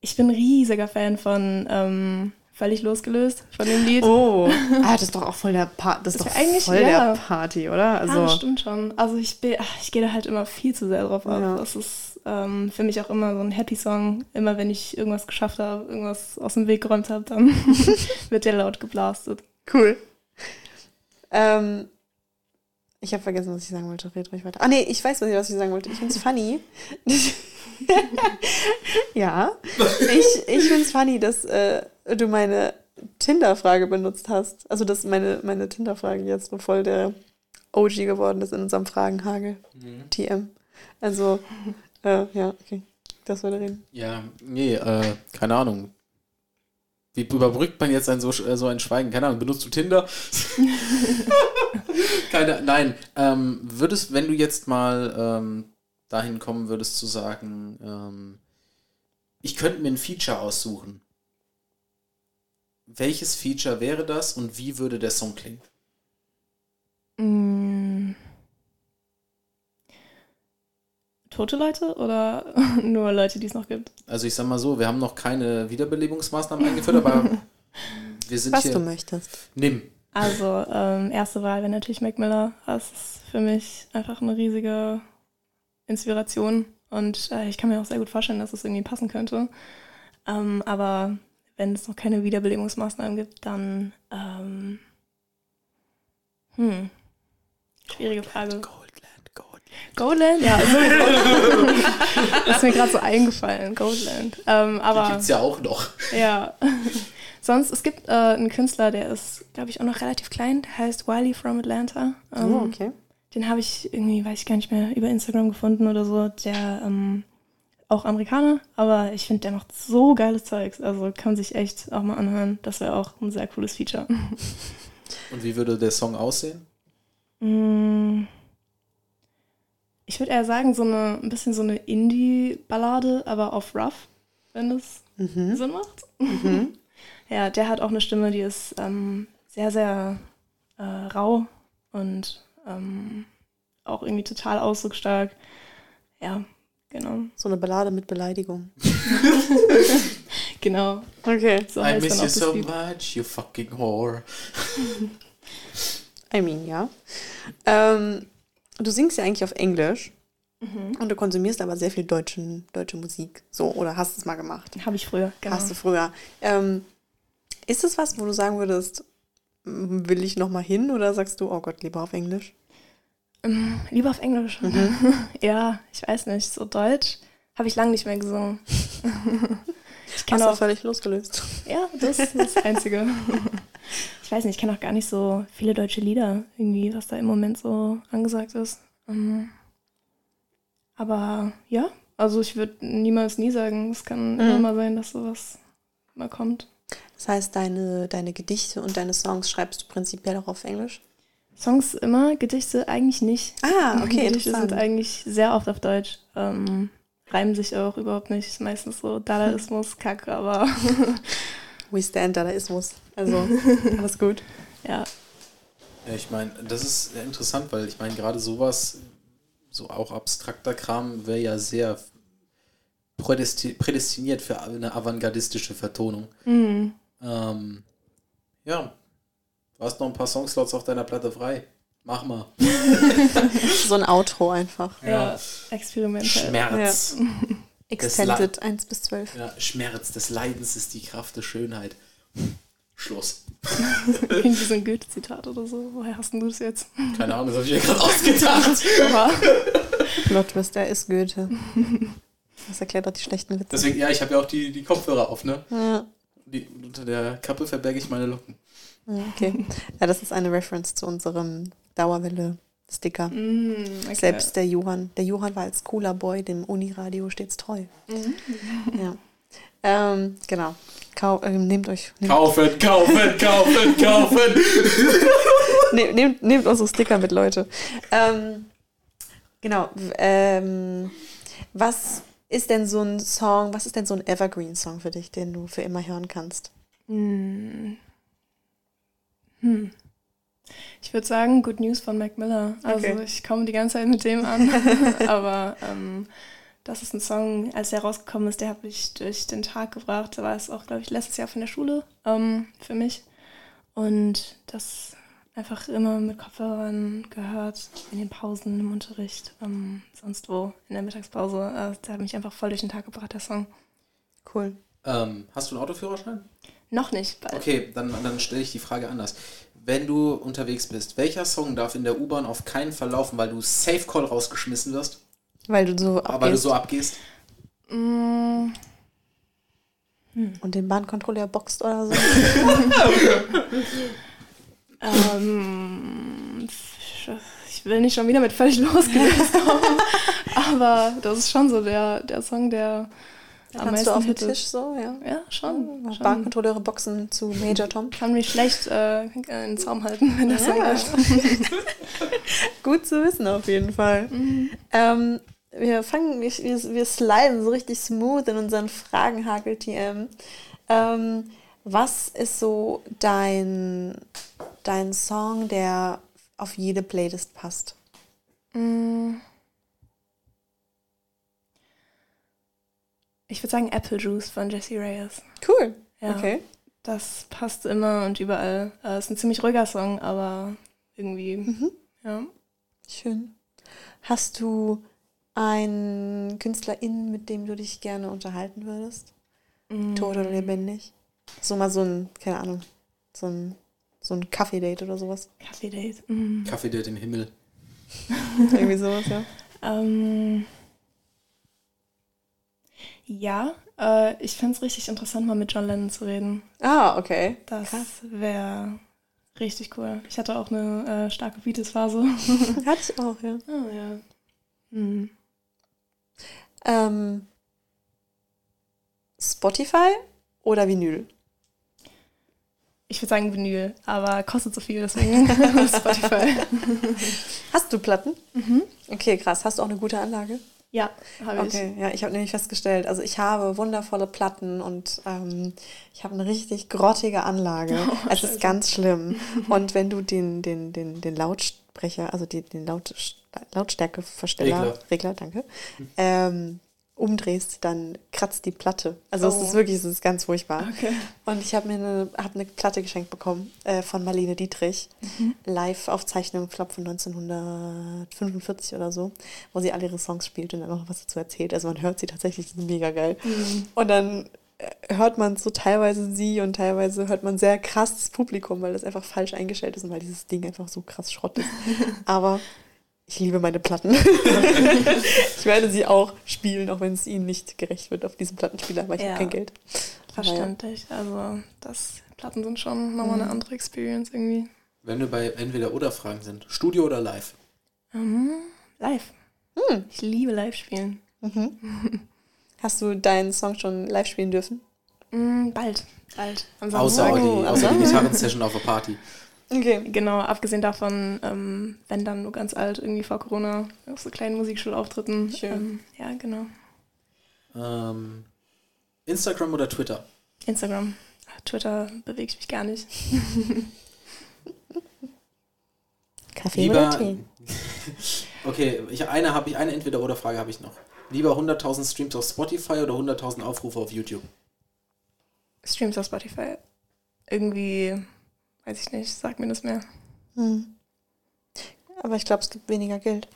[0.00, 4.02] Ich bin riesiger Fan von ähm, völlig losgelöst von dem Lied.
[4.02, 4.50] Oh,
[4.82, 7.12] ah, das ist doch auch voll der, pa das ist das doch eigentlich, voll ja.
[7.12, 8.00] der Party, oder?
[8.00, 8.98] Also, ja, das stimmt schon.
[8.98, 9.38] Also ich,
[9.80, 11.40] ich gehe da halt immer viel zu sehr drauf ab.
[11.40, 11.56] Ja.
[11.56, 14.24] Das ist ähm, für mich auch immer so ein Happy-Song.
[14.34, 17.48] Immer wenn ich irgendwas geschafft habe, irgendwas aus dem Weg geräumt habe, dann
[18.30, 19.44] wird der laut geblastet.
[19.72, 19.96] Cool.
[21.30, 21.88] Ähm,
[23.00, 24.14] ich habe vergessen, was ich sagen wollte.
[24.14, 24.60] Red ruhig weiter.
[24.60, 25.90] Ah, nee, ich weiß, was ich sagen wollte.
[25.90, 26.60] Ich finde es funny.
[29.14, 29.52] ja.
[30.00, 31.82] Ich, ich finde es funny, dass äh,
[32.16, 32.74] du meine
[33.20, 34.68] Tinder-Frage benutzt hast.
[34.70, 37.14] Also, dass meine, meine Tinder-Frage jetzt so voll der
[37.72, 39.56] OG geworden ist in unserem Fragenhagel.
[39.74, 40.10] Mhm.
[40.10, 40.50] TM.
[41.00, 41.38] Also,
[42.02, 42.82] äh, ja, okay.
[43.24, 43.84] Das würde reden.
[43.92, 45.90] Ja, nee, äh, keine Ahnung.
[47.18, 49.10] Wie überbrückt man jetzt ein so, äh, so ein Schweigen?
[49.10, 50.08] Keine Ahnung, benutzt du Tinder?
[52.30, 52.94] Keine, nein.
[53.16, 55.72] Ähm, würdest, wenn du jetzt mal ähm,
[56.08, 58.38] dahin kommen würdest zu sagen, ähm,
[59.42, 61.00] ich könnte mir ein Feature aussuchen.
[62.86, 65.60] Welches Feature wäre das und wie würde der Song klingen?
[67.18, 67.67] Mm.
[71.38, 73.92] Tote Leute oder nur Leute, die es noch gibt?
[74.08, 77.30] Also ich sag mal so, wir haben noch keine Wiederbelebungsmaßnahmen eingeführt, aber
[78.28, 78.74] wir sind Was hier.
[78.74, 79.38] Was du möchtest.
[79.54, 79.82] Nimm.
[80.12, 82.50] Also ähm, erste Wahl wäre natürlich Mac Miller.
[82.66, 85.00] Das ist für mich einfach eine riesige
[85.86, 89.48] Inspiration und äh, ich kann mir auch sehr gut vorstellen, dass es irgendwie passen könnte.
[90.26, 91.18] Ähm, aber
[91.56, 94.80] wenn es noch keine Wiederbelebungsmaßnahmen gibt, dann ähm,
[96.56, 96.90] hm,
[97.92, 98.60] schwierige Frage.
[98.60, 98.87] Goldland,
[99.96, 100.42] Goldland.
[100.42, 100.58] Ja.
[102.46, 104.36] das ist mir gerade so eingefallen, Goldland.
[104.46, 105.88] Ähm, aber, Die gibt's ja auch noch.
[106.16, 106.54] Ja.
[107.40, 110.78] Sonst, es gibt äh, einen Künstler, der ist, glaube ich, auch noch relativ klein, der
[110.78, 112.14] heißt Wiley from Atlanta.
[112.34, 112.92] Ähm, oh, okay.
[113.34, 116.28] Den habe ich irgendwie, weiß ich gar nicht mehr, über Instagram gefunden oder so.
[116.28, 117.24] Der ähm,
[117.88, 120.80] auch Amerikaner, aber ich finde, der macht so geiles Zeugs.
[120.80, 122.58] Also kann sich echt auch mal anhören.
[122.62, 124.06] Das wäre auch ein sehr cooles Feature.
[125.30, 126.66] Und wie würde der Song aussehen?
[127.40, 128.24] Mm.
[130.08, 134.08] Ich würde eher sagen, so eine, ein bisschen so eine Indie-Ballade, aber auf rough,
[134.54, 135.54] wenn das mhm.
[135.54, 136.02] Sinn macht.
[136.18, 136.74] Mhm.
[137.30, 140.18] Ja, der hat auch eine Stimme, die ist ähm, sehr, sehr
[140.78, 141.44] äh, rau
[141.92, 143.26] und ähm,
[143.84, 145.36] auch irgendwie total ausdrucksstark.
[146.22, 146.42] Ja,
[146.88, 147.24] genau.
[147.36, 148.70] So eine Ballade mit Beleidigung.
[150.62, 151.02] genau.
[151.22, 151.66] Okay.
[151.68, 152.66] So I miss you so Lied.
[152.66, 154.22] much, you fucking whore.
[156.34, 156.88] I mean, ja.
[157.66, 158.26] Ähm,
[158.86, 160.12] du singst ja eigentlich auf Englisch.
[160.60, 160.96] Mhm.
[160.98, 163.44] Und du konsumierst aber sehr viel deutschen, deutsche Musik.
[163.50, 164.76] So, oder hast es mal gemacht?
[164.84, 165.54] Habe ich früher, genau.
[165.54, 166.12] Hast du früher.
[166.40, 166.84] Ähm,
[167.66, 169.04] ist es was, wo du sagen würdest,
[169.64, 172.54] will ich noch mal hin oder sagst du, oh Gott, lieber auf Englisch?
[173.44, 174.60] Ähm, lieber auf Englisch.
[174.60, 174.96] Mhm.
[175.40, 177.18] ja, ich weiß nicht, so Deutsch
[177.54, 178.60] habe ich lange nicht mehr gesungen.
[180.16, 181.42] ich kenne auch völlig losgelöst.
[181.66, 183.06] Ja, das ist das Einzige.
[184.22, 187.16] ich weiß nicht, ich kenne auch gar nicht so viele deutsche Lieder irgendwie, was da
[187.16, 188.80] im Moment so angesagt ist.
[189.08, 189.50] Ähm,
[190.96, 194.40] aber ja, also ich würde niemals nie sagen, es kann mhm.
[194.40, 195.58] immer mal sein, dass sowas
[196.14, 196.68] mal kommt.
[197.14, 201.02] Das heißt, deine, deine Gedichte und deine Songs schreibst du prinzipiell auch auf Englisch?
[201.56, 203.54] Songs immer, Gedichte eigentlich nicht.
[203.62, 204.28] Ah, okay.
[204.28, 206.18] Gedichte sind eigentlich sehr oft auf Deutsch.
[206.36, 206.90] Ähm,
[207.30, 208.48] reimen sich auch überhaupt nicht.
[208.48, 210.68] Ist meistens so Dadaismus, Kack, aber.
[211.90, 212.94] We stand Dadaismus.
[213.16, 213.48] Also,
[213.98, 214.42] alles gut.
[214.84, 215.04] Ja.
[216.06, 218.98] Ja, ich meine, das ist interessant, weil ich meine, gerade sowas,
[219.70, 221.98] so auch abstrakter Kram, wäre ja sehr
[223.18, 226.28] prädestiniert für eine avantgardistische Vertonung.
[226.44, 226.92] Mhm.
[227.20, 227.82] Ähm,
[228.64, 228.92] ja,
[229.76, 231.66] du hast noch ein paar Songslots auf deiner Platte frei.
[232.08, 232.46] Mach mal.
[233.86, 235.02] so ein Outro einfach.
[235.02, 235.40] Ja, ja.
[235.68, 236.48] experimentell.
[236.48, 237.16] Schmerz.
[237.18, 237.56] Ja.
[237.90, 239.34] Extended 1 bis 12.
[239.36, 241.96] Ja, Schmerz des Leidens ist die Kraft der Schönheit.
[242.94, 243.44] Schluss.
[244.22, 245.90] Irgendwie so ein Goethe-Zitat oder so.
[245.92, 246.86] Woher hast du das jetzt?
[247.18, 248.82] Keine Ahnung, das habe ich mir gerade ausgedacht.
[250.24, 251.50] Plot Twist, der ist Goethe.
[252.68, 253.68] Das erklärt auch die schlechten Witze.
[253.70, 255.62] Deswegen, ja, ich habe ja auch die, die Kopfhörer auf, ne?
[255.70, 256.06] Ja.
[256.46, 258.54] Die, unter der Kappe verberge ich meine Locken.
[259.06, 259.66] Okay.
[260.00, 262.56] Ja, das ist eine Reference zu unserem Dauerwelle
[262.90, 263.28] Sticker.
[263.28, 263.74] Mm,
[264.04, 264.14] okay.
[264.14, 265.10] Selbst der Johann.
[265.16, 267.82] Der Johann war als cooler Boy dem Uniradio stets treu.
[268.06, 268.34] Mhm.
[268.98, 269.16] Ja.
[269.82, 270.74] Ähm, genau.
[271.14, 272.12] Kau äh, nehmt euch.
[272.20, 274.38] Nehmt kaufen, kaufen, kaufen, kaufen.
[275.92, 277.66] ne, nehmt, nehmt unsere Sticker mit, Leute.
[278.10, 278.66] Ähm,
[279.60, 279.90] genau.
[280.16, 281.10] Ähm,
[281.74, 285.52] was ist denn so ein Song, was ist denn so ein Evergreen-Song für dich, den
[285.52, 286.70] du für immer hören kannst?
[287.06, 287.96] Hm.
[289.60, 289.90] hm.
[291.02, 292.76] Ich würde sagen, Good News von Mac Miller.
[292.82, 293.22] Also okay.
[293.24, 294.70] ich komme die ganze Zeit mit dem an.
[295.28, 296.26] Aber ähm,
[296.84, 300.38] das ist ein Song, als der rausgekommen ist, der habe ich durch den Tag gebracht.
[300.38, 303.24] Da war es auch, glaube ich, letztes Jahr von der Schule ähm, für mich.
[303.94, 305.16] Und das
[305.54, 311.02] einfach immer mit Kopfhörern gehört, in den Pausen, im Unterricht, ähm, sonst wo, in der
[311.02, 311.58] Mittagspause.
[311.58, 313.66] Äh, der hat mich einfach voll durch den Tag gebracht, der Song.
[314.54, 314.76] Cool.
[315.04, 316.48] Ähm, hast du einen Autoführerschein?
[316.90, 317.40] Noch nicht.
[317.40, 317.54] Bald.
[317.54, 319.36] Okay, dann, dann stelle ich die Frage anders.
[319.88, 323.48] Wenn du unterwegs bist, welcher Song darf in der U-Bahn auf keinen Fall laufen, weil
[323.48, 325.22] du Safe Call rausgeschmissen wirst?
[325.66, 326.42] Weil du so abgehst.
[326.42, 327.16] Weil du so abgehst?
[327.88, 328.66] Mm.
[330.34, 330.52] Hm.
[330.60, 332.12] Und den Bahnkontrolleur boxt oder so?
[335.00, 336.68] ähm,
[337.70, 339.96] ich will nicht schon wieder mit völlig losgelöst kommen,
[340.54, 343.08] aber das ist schon so der, der Song, der
[343.74, 345.14] am Kannst du auf dem Tisch so, ja?
[345.26, 346.04] Ja, schon.
[346.10, 348.10] Ja, Bahnkontrolleure boxen zu Major Tom.
[348.10, 350.96] Kann mich schlecht äh, in den Zaum halten, wenn das ja.
[350.96, 351.16] so
[352.82, 354.28] Gut zu wissen auf jeden Fall.
[354.28, 354.70] Mhm.
[354.92, 355.40] Ähm,
[355.70, 360.28] wir fangen, wir, wir sliden so richtig smooth in unseren Fragenhakel-TM.
[360.88, 361.50] Ähm,
[361.84, 364.14] was ist so dein,
[364.82, 366.20] dein Song, der
[366.56, 367.96] auf jede Playlist passt?
[368.72, 369.34] Mm.
[373.48, 375.42] Ich würde sagen Apple Juice von Jesse Reyes.
[375.66, 375.94] Cool.
[376.20, 376.60] Ja, okay.
[377.02, 378.92] Das passt immer und überall.
[379.02, 380.76] Äh, ist ein ziemlich ruhiger Song, aber
[381.16, 381.90] irgendwie, mhm.
[382.22, 382.42] ja.
[383.08, 383.54] Schön.
[384.22, 385.02] Hast du
[385.54, 389.32] einen Künstlerin, mit dem du dich gerne unterhalten würdest?
[389.88, 390.14] Mm.
[390.14, 391.12] Tot oder lebendig?
[391.62, 392.82] So mal so ein, keine Ahnung,
[393.32, 393.74] so ein,
[394.20, 395.48] so ein Kaffee-Date oder sowas.
[395.58, 396.28] Kaffee-Date.
[396.28, 396.64] Mm.
[396.64, 397.48] Kaffee-Date im Himmel.
[398.72, 399.42] Irgendwie sowas, ja.
[399.80, 400.66] Ähm,
[403.28, 406.62] ja, äh, ich fände es richtig interessant, mal mit John Lennon zu reden.
[406.80, 407.58] Ah, okay.
[407.66, 408.98] Das wäre
[409.60, 410.20] richtig cool.
[410.28, 412.22] Ich hatte auch eine äh, starke Beatles-Phase.
[412.86, 413.58] hatte ich auch, ja.
[413.68, 414.18] Oh, ja.
[414.90, 415.30] Mhm.
[416.84, 417.46] Ähm,
[419.38, 420.10] Spotify
[420.62, 421.28] oder Vinyl?
[423.08, 425.46] Ich würde sagen Vinyl, aber kostet so viel, deswegen
[425.88, 426.56] Spotify.
[427.72, 428.34] Hast du Platten?
[428.54, 428.82] Mhm.
[429.08, 429.64] Okay, krass.
[429.64, 430.58] Hast du auch eine gute Anlage?
[430.90, 431.10] Ja,
[431.44, 431.74] habe ich.
[431.74, 435.74] Okay, ja, ich habe nämlich festgestellt, also ich habe wundervolle Platten und ähm,
[436.14, 437.98] ich habe eine richtig grottige Anlage.
[438.08, 439.38] Oh, es ist ganz schlimm.
[439.68, 443.14] Und wenn du den, den, den, den Lautsprecher, also die, den Laut,
[443.74, 445.64] Lautstärkeversteller, Regler, Regler danke,
[446.16, 446.80] ähm,
[447.18, 449.16] umdrehst, dann kratzt die Platte.
[449.30, 449.50] Also oh.
[449.50, 450.88] es ist wirklich, es ist ganz furchtbar.
[450.96, 451.12] Okay.
[451.44, 455.08] Und ich habe mir eine, hab eine Platte geschenkt bekommen äh, von Marlene Dietrich,
[455.38, 455.54] mhm.
[455.64, 459.32] Live-Aufzeichnung, ich glaube von 1945 oder so,
[459.72, 461.74] wo sie alle ihre Songs spielt und dann noch was dazu erzählt.
[461.74, 463.36] Also man hört sie tatsächlich, das ist mega geil.
[463.42, 463.86] Mhm.
[463.94, 464.48] Und dann
[464.78, 468.92] äh, hört man so teilweise sie und teilweise hört man sehr krass das Publikum, weil
[468.92, 471.68] das einfach falsch eingestellt ist und weil dieses Ding einfach so krass Schrott ist.
[472.24, 472.60] Aber
[473.28, 474.10] ich liebe meine Platten.
[475.58, 479.06] ich werde sie auch spielen, auch wenn es ihnen nicht gerecht wird auf diesem Plattenspieler,
[479.06, 479.32] weil ich ja.
[479.32, 479.72] habe kein Geld.
[480.34, 481.06] Verständlich.
[481.10, 481.18] Ja.
[481.18, 483.42] Also das Platten sind schon nochmal mhm.
[483.42, 484.68] eine andere Experience irgendwie.
[485.02, 487.54] Wenn wir bei entweder oder Fragen sind, Studio oder live?
[488.12, 488.54] Mhm.
[488.98, 489.32] Live.
[489.76, 490.04] Mhm.
[490.10, 491.20] Ich liebe live spielen.
[491.42, 492.20] Mhm.
[492.82, 494.80] Hast du deinen Song schon live spielen dürfen?
[495.32, 496.04] Mhm, bald.
[496.34, 496.66] Bald.
[496.80, 499.18] Außer, die, außer die Gitarrensession auf der Party.
[499.70, 500.02] Okay.
[500.10, 504.56] Genau, abgesehen davon, ähm, wenn dann nur ganz alt, irgendwie vor Corona, auf so kleinen
[504.56, 505.52] Musikschulauftritten.
[505.52, 505.72] Schön.
[505.72, 506.66] Ähm, ja, genau.
[507.74, 508.46] Ähm,
[509.26, 510.24] Instagram oder Twitter?
[510.66, 511.14] Instagram.
[511.64, 513.06] Twitter bewege ich mich gar nicht.
[516.54, 517.38] Kaffee Lieber, oder Tee?
[518.64, 520.92] okay, ich, eine habe ich, eine Entweder-Oder-Frage habe ich noch.
[521.30, 524.42] Lieber 100.000 Streams auf Spotify oder 100.000 Aufrufe auf YouTube?
[525.84, 526.76] Streams auf Spotify.
[527.50, 528.22] Irgendwie
[528.88, 530.00] Weiß ich nicht, sag mir das mehr.
[530.54, 530.94] Hm.
[532.22, 533.46] Aber ich glaube, es gibt weniger Geld.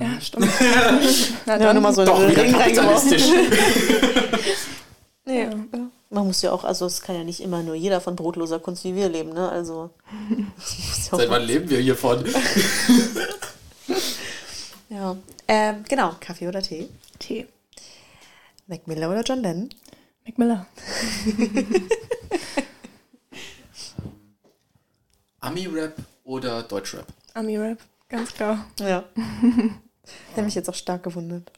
[0.00, 0.20] Ja, hm.
[0.20, 0.48] stimmt.
[1.46, 3.22] Na, dann nochmal so Doch, Ring kapitalistisch.
[5.26, 5.50] nee, ja.
[6.10, 8.82] Man muss ja auch, also es kann ja nicht immer nur jeder von brotloser Kunst
[8.82, 9.48] wie wir leben, ne?
[9.48, 9.90] Also.
[11.08, 12.24] Ja Seit wann leben wir hiervon?
[14.88, 15.16] ja.
[15.46, 16.88] Ähm, genau, Kaffee oder Tee?
[17.20, 17.46] Tee.
[18.66, 19.68] Mac Miller oder John Lennon?
[20.26, 20.66] Mac Miller.
[25.48, 27.06] Ami-Rap oder Deutschrap?
[27.32, 27.78] Ami-Rap.
[28.10, 28.66] Ganz klar.
[28.80, 29.04] Ja.
[30.28, 31.50] Hätte mich jetzt auch stark gewundert.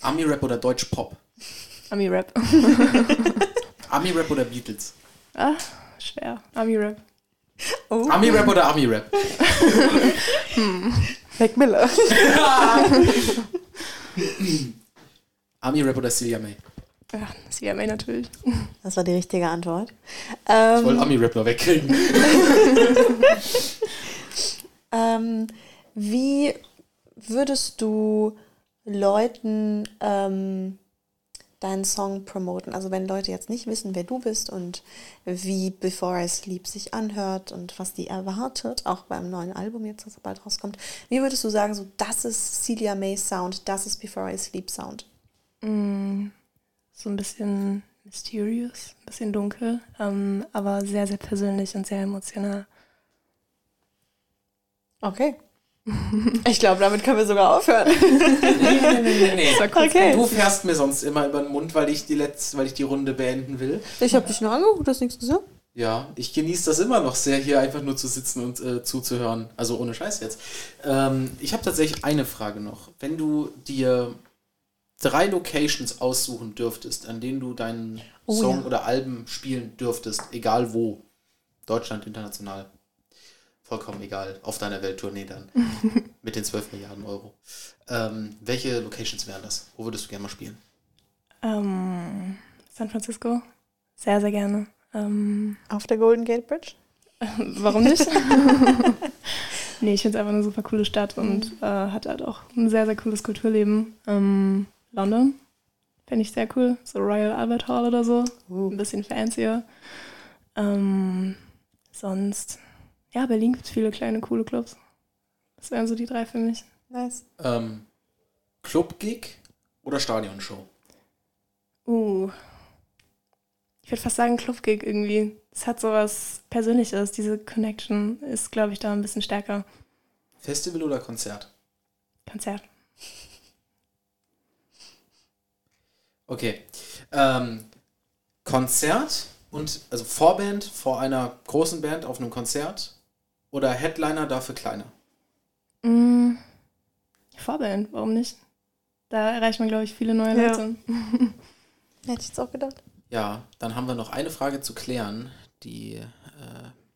[0.00, 1.14] Ami-Rap oder Deutsch-Pop?
[1.90, 2.32] Ami-Rap.
[3.90, 4.94] Ami-Rap oder Beatles?
[5.34, 5.52] Ah,
[5.98, 6.42] schwer.
[6.54, 6.96] Ami-Rap.
[7.90, 8.08] Oh.
[8.08, 9.12] Ami-Rap oder Ami-Rap?
[11.38, 11.90] Mac Miller.
[15.60, 16.56] Ami-Rap oder Celia May?
[17.12, 18.30] Ja, CMA natürlich.
[18.82, 19.92] Das war die richtige Antwort.
[20.44, 21.94] Ich wollte Ähm, Ami-Rap noch wegkriegen.
[24.92, 25.46] ähm,
[25.94, 26.54] wie
[27.16, 28.36] würdest du
[28.84, 30.78] Leuten ähm,
[31.60, 32.74] deinen Song promoten?
[32.74, 34.82] Also wenn Leute jetzt nicht wissen, wer du bist und
[35.26, 40.06] wie Before I Sleep sich anhört und was die erwartet, auch beim neuen Album jetzt,
[40.06, 44.00] das bald rauskommt, wie würdest du sagen, so das ist Celia May's Sound, das ist
[44.00, 45.06] Before I Sleep Sound?
[45.60, 46.28] Mm,
[46.92, 52.66] so ein bisschen mysterious, ein bisschen dunkel, ähm, aber sehr, sehr persönlich und sehr emotional.
[55.00, 55.36] Okay.
[56.48, 57.88] Ich glaube, damit können wir sogar aufhören.
[58.00, 59.48] Nee, nee, nee, nee.
[59.64, 60.12] Okay.
[60.14, 62.84] Du fährst mir sonst immer über den Mund, weil ich die letzte, weil ich die
[62.84, 63.82] Runde beenden will.
[64.00, 65.42] Ich habe dich nur angeguckt, hast nichts gesagt.
[65.74, 69.48] Ja, ich genieße das immer noch sehr, hier einfach nur zu sitzen und äh, zuzuhören.
[69.56, 70.38] Also ohne Scheiß jetzt.
[70.84, 72.90] Ähm, ich habe tatsächlich eine Frage noch.
[73.00, 74.14] Wenn du dir
[75.02, 78.66] drei Locations aussuchen dürftest, an denen du deinen Oh Song ja.
[78.66, 81.04] oder Alben spielen dürftest, egal wo,
[81.66, 82.70] Deutschland, international,
[83.62, 85.48] vollkommen egal, auf deiner Welttournee dann,
[86.22, 87.34] mit den 12 Milliarden Euro.
[87.88, 89.70] Ähm, welche Locations wären das?
[89.76, 90.56] Wo würdest du gerne mal spielen?
[91.42, 92.38] Ähm,
[92.72, 93.42] San Francisco,
[93.96, 94.68] sehr, sehr gerne.
[94.94, 96.72] Ähm, Auf der Golden Gate Bridge?
[97.38, 98.06] warum nicht?
[99.80, 102.68] nee, ich finde es einfach eine super coole Stadt und äh, hat halt auch ein
[102.68, 103.94] sehr, sehr cooles Kulturleben.
[104.06, 105.34] Ähm, London
[106.06, 106.76] fände ich sehr cool.
[106.84, 108.24] So Royal Albert Hall oder so.
[108.48, 109.64] Ein bisschen fancier.
[110.54, 111.36] Ähm,
[111.90, 112.58] sonst,
[113.10, 114.76] ja, Berlin gibt es viele kleine, coole Clubs.
[115.56, 116.64] Das wären so die drei für mich.
[116.88, 117.24] Nice.
[117.38, 117.86] Ähm,
[118.62, 119.38] Club-Gig
[119.82, 120.66] oder Stadionshow?
[121.86, 122.30] Uh.
[123.84, 125.36] Ich würde fast sagen Clubgig irgendwie.
[125.50, 127.12] Es hat sowas Persönliches.
[127.12, 129.64] Diese Connection ist, glaube ich, da ein bisschen stärker.
[130.38, 131.52] Festival oder Konzert?
[132.30, 132.62] Konzert.
[136.32, 136.62] Okay.
[137.12, 137.66] Ähm,
[138.42, 142.94] Konzert und also Vorband vor einer großen Band auf einem Konzert
[143.50, 144.86] oder Headliner dafür kleiner?
[145.82, 146.36] Mm.
[147.36, 148.38] Vorband, warum nicht?
[149.10, 150.52] Da erreicht man, glaube ich, viele neue Ja.
[150.52, 150.74] Leute.
[152.06, 152.82] Hätte ich jetzt auch gedacht.
[153.10, 155.30] Ja, dann haben wir noch eine Frage zu klären,
[155.64, 156.06] die äh,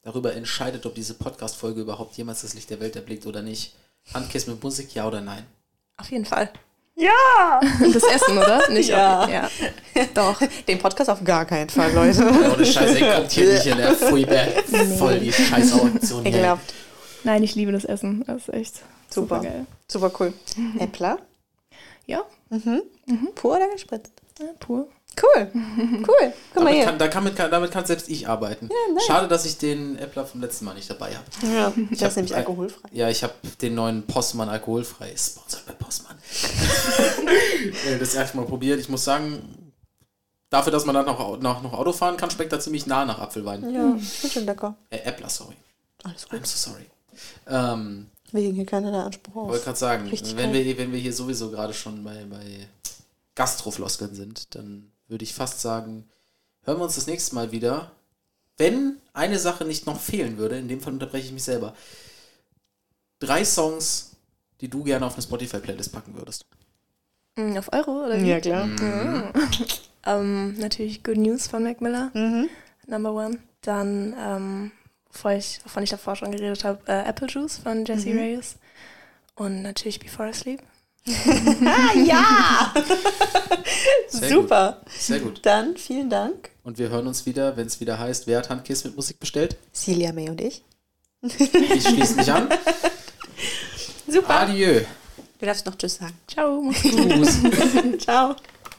[0.01, 3.77] darüber entscheidet, ob diese Podcast-Folge überhaupt jemals das Licht der Welt erblickt oder nicht.
[4.15, 5.45] Handkiss mit Musik, ja oder nein?
[5.99, 6.51] Auf jeden Fall.
[6.97, 7.61] Ja!
[7.93, 8.69] Das Essen, oder?
[8.71, 9.25] Nicht Ja.
[9.25, 9.49] auf- ja.
[10.15, 10.41] Doch.
[10.67, 12.27] Den Podcast auf gar keinen Fall, Leute.
[12.27, 14.39] Ohne Scheiße, ihr kommt hier nicht in der Fuibe.
[14.99, 16.33] Voll die Scheißauktion hier.
[16.35, 16.75] Ekelhaft.
[17.25, 18.25] Nein, ich liebe das Essen.
[18.27, 18.75] Das ist echt
[19.11, 19.37] Super.
[19.37, 19.67] super geil.
[19.89, 20.33] Super cool.
[20.79, 21.19] Äppler?
[22.07, 22.23] Ja,
[23.35, 24.13] Pur oder gespritzt?
[24.39, 24.89] ja, pur.
[25.21, 25.51] Cool.
[25.55, 26.33] Cool.
[26.53, 26.85] Guck mal Damit hier.
[26.85, 28.69] kann, da kann, mit, kann, damit kann selbst ich arbeiten.
[29.07, 31.25] Schade, dass ich den Äppler vom letzten Mal nicht dabei habe.
[31.55, 32.89] Ja, das hab ist nämlich alkoholfrei.
[32.93, 35.15] Ja, ich habe den neuen Postmann alkoholfrei.
[35.17, 36.17] Sponsored bei Postmann.
[37.99, 38.79] Das erste Mal probiert.
[38.81, 39.73] Ich muss sagen,
[40.51, 43.19] dafür, dass man dann noch, noch, noch Auto fahren kann, schmeckt er ziemlich nah nach
[43.19, 43.69] Apfelwein.
[43.73, 44.77] Ja, ist schon lecker.
[44.91, 45.57] Äh, Äppler, sorry.
[46.05, 46.41] Alles gut.
[46.41, 46.87] I'm so sorry.
[47.49, 49.65] Ähm, Wegen hier keiner der Anspruch wollte auf.
[49.65, 50.65] gerade sagen, Richtig wenn geil.
[50.65, 52.69] wir, wenn wir hier sowieso gerade schon bei, bei
[53.35, 56.09] Gastrofloskeln sind, dann würde ich fast sagen,
[56.65, 57.93] hören wir uns das nächste Mal wieder.
[58.57, 61.75] Wenn eine Sache nicht noch fehlen würde, in dem Fall unterbreche ich mich selber.
[63.19, 64.13] Drei Songs,
[64.61, 66.47] die du gerne auf eine Spotify-Playlist packen würdest.
[67.37, 68.29] Mm, Auf Euro, oder wie?
[68.29, 68.69] Ja, klar.
[70.09, 72.49] Ähm, natürlich Good News von Mac Miller, Mhm.
[72.87, 73.39] Number One.
[73.63, 74.71] Dann, ähm,
[75.11, 78.55] bevor ich, wovon ich davor schon geredet habe, äh, Apple Juice von Jesse Reyes.
[79.35, 80.63] Und natürlich Before I Sleep.
[81.09, 82.75] Ah, ja!
[84.09, 84.81] Sehr Super.
[84.83, 84.93] Gut.
[84.93, 85.41] Sehr gut.
[85.43, 86.51] Dann vielen Dank.
[86.65, 89.57] Und wir hören uns wieder, wenn es wieder heißt, wer hat Handkiss mit Musik bestellt?
[89.73, 90.65] Celia May und ich.
[91.23, 92.49] Ich schließe mich an.
[94.09, 94.41] Super.
[94.41, 94.81] Adieu.
[95.39, 96.19] Du darfst noch Tschüss sagen.
[96.27, 96.73] Ciao.
[96.73, 97.39] Tschüss.
[97.99, 98.35] Ciao.